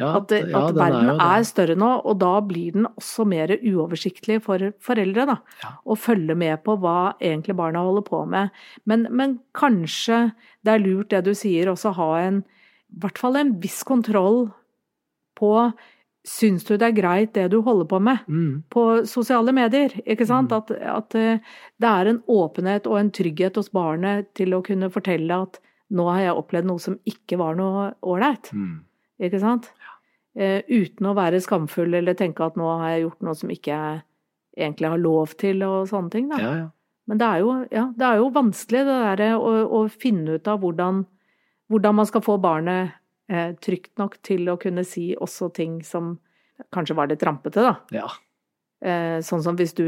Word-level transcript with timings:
Ja, 0.00 0.10
At, 0.16 0.32
ja, 0.32 0.46
at 0.46 0.72
den 0.74 0.80
verden 0.80 1.10
er, 1.12 1.20
er 1.38 1.44
større 1.44 1.76
nå, 1.78 1.90
og 2.08 2.18
da 2.22 2.32
blir 2.40 2.72
den 2.78 2.86
også 2.94 3.26
mer 3.28 3.52
uoversiktlig 3.60 4.38
for 4.46 4.64
foreldre. 4.80 5.26
da. 5.28 5.36
Ja. 5.62 5.74
Å 5.84 5.98
følge 6.00 6.34
med 6.40 6.62
på 6.64 6.78
hva 6.80 7.12
egentlig 7.20 7.56
barna 7.60 7.84
holder 7.84 8.06
på 8.08 8.22
med. 8.32 8.50
Men, 8.88 9.06
men 9.12 9.38
kanskje 9.54 10.30
det 10.64 10.74
er 10.78 10.84
lurt 10.86 11.12
det 11.12 11.24
du 11.28 11.34
sier, 11.36 11.68
også 11.72 11.92
ha 12.00 12.10
en 12.24 12.42
i 12.90 12.98
hvert 13.04 13.20
fall 13.22 13.36
en 13.38 13.52
viss 13.62 13.84
kontroll 13.86 14.48
på 15.38 15.54
Syns 16.26 16.66
du 16.68 16.74
det 16.76 16.84
er 16.84 16.92
greit 16.92 17.30
det 17.32 17.46
du 17.48 17.62
holder 17.64 17.86
på 17.88 17.98
med 18.04 18.18
Mm. 18.28 18.62
på 18.68 18.82
sosiale 19.08 19.54
medier? 19.56 19.88
Ikke 20.04 20.26
sant? 20.28 20.50
Mm. 20.52 20.56
At, 20.58 20.70
at 20.98 21.14
eh, 21.16 21.38
det 21.80 21.88
er 21.88 22.10
en 22.10 22.18
åpenhet 22.28 22.86
og 22.90 22.98
en 22.98 23.08
trygghet 23.10 23.56
hos 23.56 23.70
barnet 23.72 24.28
til 24.36 24.52
å 24.52 24.60
kunne 24.62 24.90
fortelle 24.92 25.32
at 25.46 25.56
nå 25.90 26.04
har 26.12 26.20
jeg 26.26 26.36
opplevd 26.36 26.68
noe 26.68 26.78
som 26.84 26.98
ikke 27.08 27.38
var 27.40 27.56
noe 27.56 27.86
ålreit. 28.04 28.52
Mm. 28.52 28.82
Ikke 29.24 29.40
sant? 29.40 29.70
Eh, 30.38 30.62
uten 30.70 31.08
å 31.10 31.14
være 31.18 31.40
skamfull 31.42 31.94
eller 31.98 32.14
tenke 32.14 32.44
at 32.46 32.54
nå 32.56 32.68
har 32.78 32.92
jeg 32.94 33.02
gjort 33.08 33.24
noe 33.26 33.34
som 33.34 33.50
ikke 33.50 33.72
jeg 33.74 34.02
egentlig 34.60 34.90
har 34.92 35.00
lov 35.02 35.32
til 35.40 35.64
og 35.66 35.88
sånne 35.90 36.10
ting. 36.14 36.28
Ja, 36.38 36.52
ja. 36.60 36.68
Men 37.10 37.18
det 37.18 37.26
er 37.26 37.40
jo, 37.42 37.54
ja, 37.74 37.84
det 37.98 38.06
er 38.06 38.20
jo 38.20 38.28
vanskelig 38.30 38.84
det 38.86 38.98
der 39.18 39.34
å, 39.34 39.52
å 39.66 39.80
finne 39.90 40.36
ut 40.38 40.46
av 40.46 40.60
hvordan, 40.62 41.00
hvordan 41.72 41.96
man 41.98 42.06
skal 42.06 42.22
få 42.22 42.36
barnet 42.38 42.92
eh, 43.30 43.56
trygt 43.58 43.96
nok 43.98 44.20
til 44.22 44.46
å 44.52 44.58
kunne 44.62 44.84
si 44.86 45.08
også 45.18 45.48
ting 45.56 45.80
som 45.82 46.12
kanskje 46.70 46.94
var 46.94 47.10
litt 47.10 47.24
rampete, 47.26 47.64
da. 47.66 47.74
ja. 47.90 48.06
Eh, 48.80 49.18
sånn 49.26 49.42
som 49.44 49.58
hvis 49.58 49.74
du 49.76 49.84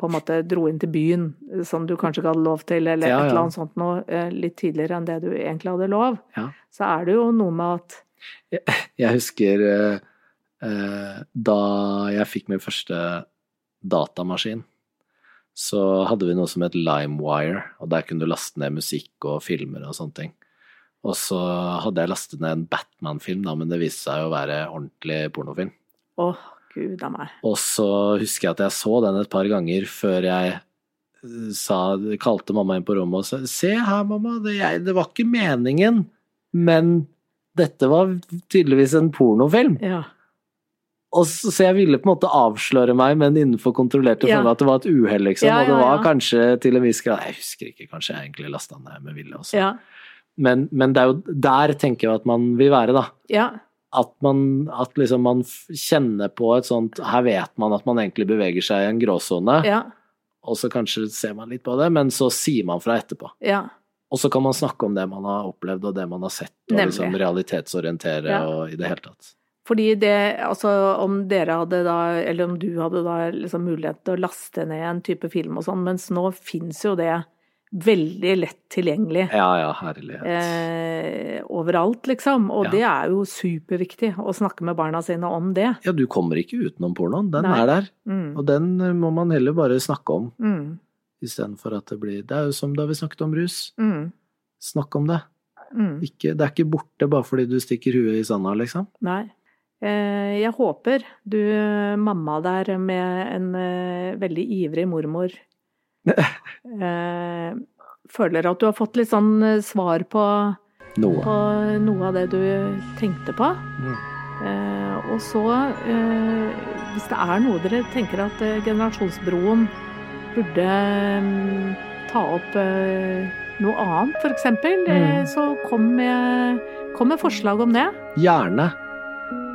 på 0.00 0.08
en 0.08 0.12
måte 0.16 0.40
dro 0.48 0.64
inn 0.70 0.80
til 0.80 0.90
byen, 0.92 1.28
eh, 1.52 1.60
som 1.68 1.84
du 1.88 1.92
kanskje 2.00 2.22
ikke 2.24 2.32
hadde 2.32 2.46
lov 2.48 2.64
til, 2.68 2.88
eller 2.88 3.06
et 3.12 3.18
eller 3.28 3.42
annet 3.42 3.58
sånt 3.58 3.76
noe, 3.80 4.00
eh, 4.08 4.32
litt 4.32 4.56
tidligere 4.60 4.96
enn 4.96 5.06
det 5.08 5.20
du 5.26 5.30
egentlig 5.36 5.74
hadde 5.76 5.92
lov, 5.92 6.18
Ja. 6.38 6.48
så 6.72 6.88
er 6.88 7.04
det 7.10 7.14
jo 7.20 7.28
noe 7.36 7.52
med 7.52 7.82
at 7.82 8.00
Jeg 9.02 9.12
husker 9.18 9.66
eh, 9.66 9.98
eh, 10.64 11.18
da 11.34 11.60
jeg 12.14 12.30
fikk 12.30 12.50
min 12.52 12.62
første 12.62 12.98
datamaskin, 13.86 14.64
så 15.56 15.80
hadde 16.08 16.28
vi 16.28 16.34
noe 16.36 16.48
som 16.50 16.64
het 16.66 16.76
LimeWire, 16.76 17.62
og 17.80 17.88
der 17.92 18.04
kunne 18.04 18.24
du 18.24 18.28
laste 18.28 18.60
ned 18.60 18.76
musikk 18.76 19.24
og 19.24 19.40
filmer 19.44 19.86
og 19.88 19.96
sånne 19.96 20.18
ting. 20.18 20.34
Og 21.06 21.14
så 21.16 21.38
hadde 21.84 22.02
jeg 22.02 22.10
lastet 22.10 22.42
ned 22.42 22.52
en 22.52 22.66
Batman-film, 22.68 23.44
da, 23.46 23.54
men 23.56 23.70
det 23.70 23.80
viste 23.80 24.08
seg 24.08 24.26
å 24.26 24.32
være 24.32 24.66
ordentlig 24.66 25.20
pornofilm. 25.36 25.72
Å, 26.20 26.28
gud 26.74 27.04
a 27.06 27.10
meg. 27.12 27.34
Og 27.46 27.56
så 27.60 27.88
husker 28.20 28.48
jeg 28.48 28.56
at 28.56 28.64
jeg 28.66 28.76
så 28.76 29.00
den 29.04 29.20
et 29.20 29.32
par 29.32 29.48
ganger 29.50 29.88
før 29.90 30.28
jeg 30.28 30.54
eh, 30.56 31.50
sa, 31.56 31.80
kalte 32.22 32.56
mamma 32.56 32.78
inn 32.78 32.86
på 32.86 32.96
rommet 32.98 33.22
og 33.22 33.28
sa 33.28 33.40
Se 33.50 33.72
her, 33.76 34.06
mamma, 34.08 34.36
det, 34.44 34.58
jeg, 34.58 34.82
det 34.86 34.96
var 34.96 35.10
ikke 35.12 35.28
meningen, 35.30 36.04
men 36.56 36.96
dette 37.56 37.88
var 37.90 38.12
tydeligvis 38.52 38.94
en 38.98 39.10
pornofilm. 39.14 39.78
Ja. 39.84 40.02
Og 41.16 41.24
så, 41.30 41.52
så 41.54 41.68
jeg 41.68 41.76
ville 41.78 41.98
på 42.02 42.08
en 42.10 42.14
måte 42.16 42.28
avsløre 42.28 42.92
meg, 42.98 43.14
men 43.20 43.36
innenfor 43.38 43.72
kontrollerte 43.76 44.28
Ja. 44.28 44.40
at 44.50 44.60
det 44.60 44.66
var 44.68 44.80
et 44.82 44.88
uhell, 44.90 45.22
liksom. 45.30 45.48
Ja, 45.48 45.60
og 45.62 45.70
det 45.70 45.76
var 45.80 46.02
kanskje 46.04 46.48
til 46.60 46.76
en 46.76 46.84
viss 46.84 47.00
grad 47.04 47.22
Jeg 47.24 47.38
husker 47.38 47.70
ikke, 47.70 47.86
kanskje 47.92 48.16
jeg 48.16 48.26
egentlig 48.26 48.50
lasta 48.52 48.76
ned 48.80 49.04
med 49.06 49.16
vilje 49.16 49.38
også. 49.38 49.56
Ja. 49.56 49.70
Men, 50.36 50.66
men 50.72 50.92
det 50.92 51.00
er 51.00 51.12
jo 51.14 51.38
der 51.46 51.72
tenker 51.80 52.10
jeg 52.10 52.20
at 52.20 52.26
man 52.28 52.50
vil 52.58 52.74
være, 52.74 52.92
da. 52.96 53.06
ja. 53.32 53.46
At 53.96 54.10
man, 54.20 54.66
at 54.76 54.98
liksom 54.98 55.22
man 55.24 55.38
kjenner 55.46 56.28
på 56.34 56.50
et 56.56 56.66
sånt 56.66 56.98
Her 57.00 57.22
vet 57.24 57.52
man 57.56 57.72
at 57.72 57.84
man 57.86 58.00
egentlig 58.02 58.26
beveger 58.28 58.64
seg 58.66 58.82
i 58.82 58.88
en 58.90 58.98
gråsone, 59.00 59.60
ja. 59.64 59.78
og 60.44 60.58
så 60.58 60.68
kanskje 60.68 61.06
ser 61.14 61.32
man 61.38 61.48
litt 61.54 61.62
på 61.64 61.78
det, 61.80 61.86
men 61.94 62.10
så 62.12 62.26
sier 62.34 62.66
man 62.68 62.82
fra 62.82 62.98
etterpå. 63.00 63.30
ja. 63.46 63.62
Og 64.16 64.20
så 64.22 64.30
kan 64.32 64.42
man 64.46 64.56
snakke 64.56 64.86
om 64.88 64.94
det 64.96 65.04
man 65.12 65.26
har 65.28 65.50
opplevd 65.50 65.84
og 65.90 65.94
det 65.98 66.06
man 66.08 66.22
har 66.24 66.32
sett, 66.32 66.54
og 66.72 66.78
liksom 66.80 67.12
realitetsorientere 67.20 68.30
Ja. 68.32 68.40
og 68.48 68.72
i 68.72 68.76
det 68.80 68.88
hele 68.88 69.04
tatt. 69.10 69.34
Fordi 69.66 69.94
det, 69.98 70.38
altså 70.46 70.70
om 71.02 71.24
dere 71.28 71.56
hadde 71.60 71.82
da, 71.84 71.96
eller 72.22 72.44
om 72.48 72.56
du 72.58 72.68
hadde 72.80 73.02
da 73.04 73.16
liksom 73.34 73.64
mulighet 73.66 74.04
til 74.06 74.14
å 74.14 74.20
laste 74.22 74.64
ned 74.64 74.84
en 74.88 75.00
type 75.02 75.28
film 75.32 75.58
og 75.58 75.64
sånn, 75.66 75.82
mens 75.84 76.08
nå 76.14 76.28
fins 76.32 76.84
jo 76.86 76.94
det 76.96 77.24
veldig 77.74 78.36
lett 78.38 78.60
tilgjengelig 78.70 79.24
Ja 79.34 79.48
ja, 79.58 79.72
herlighet. 79.74 80.22
eh, 80.22 81.42
overalt, 81.50 82.06
liksom. 82.06 82.48
Og 82.54 82.66
Ja. 82.66 82.70
det 82.70 82.82
er 82.86 83.08
jo 83.10 83.24
superviktig 83.26 84.14
å 84.16 84.32
snakke 84.32 84.62
med 84.62 84.76
barna 84.76 85.02
sine 85.02 85.24
om 85.26 85.52
det. 85.52 85.76
Ja, 85.84 85.90
du 85.92 86.06
kommer 86.06 86.36
ikke 86.38 86.62
utenom 86.70 86.94
pornoen. 86.94 87.30
Den 87.32 87.42
Nei. 87.42 87.58
er 87.60 87.66
der. 87.66 87.88
Mm. 88.08 88.36
Og 88.38 88.46
den 88.46 88.78
må 89.00 89.12
man 89.12 89.30
heller 89.30 89.52
bare 89.52 89.80
snakke 89.82 90.14
om, 90.14 90.32
Mm. 90.40 90.78
Istedenfor 91.26 91.76
at 91.78 91.92
det 91.92 91.98
blir 92.02 92.22
Det 92.26 92.36
er 92.36 92.50
jo 92.50 92.56
som 92.56 92.74
da 92.76 92.86
vi 92.88 92.98
snakket 92.98 93.24
om 93.26 93.34
rus. 93.36 93.58
Mm. 93.80 94.12
Snakk 94.62 94.96
om 94.98 95.08
det. 95.10 95.20
Mm. 95.74 95.96
Ikke, 96.06 96.34
det 96.34 96.44
er 96.44 96.52
ikke 96.52 96.70
borte 96.76 97.08
bare 97.10 97.26
fordi 97.26 97.46
du 97.50 97.58
stikker 97.60 97.98
huet 97.98 98.20
i 98.20 98.26
sanda, 98.26 98.54
liksom. 98.56 98.86
Nei. 99.06 99.24
Eh, 99.84 100.40
jeg 100.40 100.54
håper 100.56 101.04
du, 101.28 101.40
mamma 102.00 102.38
der 102.40 102.76
med 102.80 103.32
en 103.34 103.50
eh, 103.60 104.16
veldig 104.16 104.44
ivrig 104.62 104.86
mormor, 104.88 105.34
eh, 106.08 107.50
føler 108.08 108.48
at 108.48 108.60
du 108.62 108.68
har 108.70 108.76
fått 108.78 108.96
litt 108.96 109.10
sånn 109.12 109.34
eh, 109.44 109.60
svar 109.66 110.06
på, 110.08 110.24
Noe. 111.02 111.20
på 111.20 111.36
noe 111.84 112.08
av 112.08 112.16
det 112.16 112.28
du 112.32 112.40
tenkte 112.96 113.36
på. 113.36 113.50
Mm. 113.52 113.96
Eh, 114.44 115.12
og 115.12 115.20
så, 115.20 115.42
eh, 115.88 116.56
hvis 116.94 117.08
det 117.08 117.16
er 117.16 117.40
noe 117.40 117.60
dere 117.64 117.82
tenker 117.94 118.20
at 118.26 118.42
eh, 118.44 118.60
generasjonsbroen 118.66 119.64
burde 120.36 120.70
mm, 121.24 121.74
ta 122.12 122.22
opp 122.36 122.56
eh, 122.60 123.26
noe 123.64 123.74
annet, 123.82 124.16
for 124.22 124.30
eksempel, 124.34 124.82
eh, 124.88 125.22
Mm. 125.22 125.26
så 125.32 125.46
kom 125.68 125.88
med, 125.96 126.60
kom 126.96 127.08
med 127.12 127.18
forslag 127.20 127.60
om 127.64 127.72
det. 127.74 127.86
Gjerne. 128.20 128.68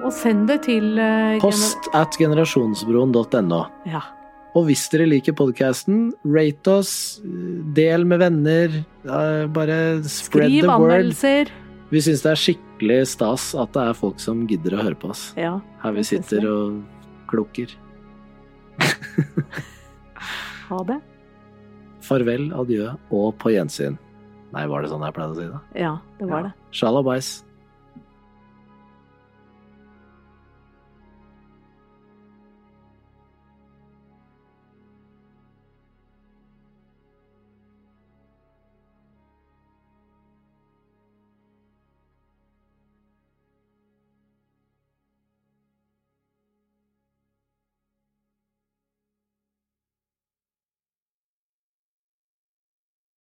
Og 0.04 0.12
send 0.14 0.48
det 0.50 0.64
til 0.66 0.98
eh, 1.00 1.38
Post 1.40 1.88
at 1.94 2.18
generasjonsbroen.no. 2.18 3.62
Ja. 3.86 4.02
Og 4.58 4.66
hvis 4.68 4.90
dere 4.92 5.06
liker 5.08 5.32
podkasten, 5.38 6.10
rate 6.28 6.74
oss, 6.82 7.22
del 7.78 8.04
med 8.10 8.20
venner. 8.20 8.74
Bare 9.06 10.02
spread 10.04 10.50
Skriv 10.52 10.58
the 10.66 10.68
word. 10.68 10.74
anmeldelser. 10.92 11.54
Vi 11.92 12.02
syns 12.04 12.22
det 12.26 12.32
er 12.34 12.40
skikkelig 12.42 12.98
stas 13.14 13.46
at 13.56 13.72
det 13.76 13.86
er 13.86 13.96
folk 13.96 14.20
som 14.20 14.44
gidder 14.50 14.76
å 14.76 14.82
høre 14.84 14.98
på 15.00 15.10
oss. 15.14 15.30
Ja, 15.40 15.54
Her 15.84 15.96
vi 15.96 16.04
sitter 16.08 16.44
og 16.52 16.82
klukker. 17.32 17.72
Ha 20.72 20.80
det. 20.88 21.00
Farvel, 22.02 22.48
adjø 22.58 22.94
og 23.14 23.36
på 23.42 23.52
gjensyn. 23.54 23.98
Nei, 24.56 24.66
var 24.68 24.84
det 24.84 24.90
sånn 24.92 25.04
jeg 25.06 25.16
pleide 25.16 25.36
å 25.36 25.38
si 25.38 25.48
det? 25.48 25.60
Ja, 25.84 25.94
det 26.20 26.28
var 26.32 26.48
det. 26.48 26.52
Shalabais. 26.76 27.30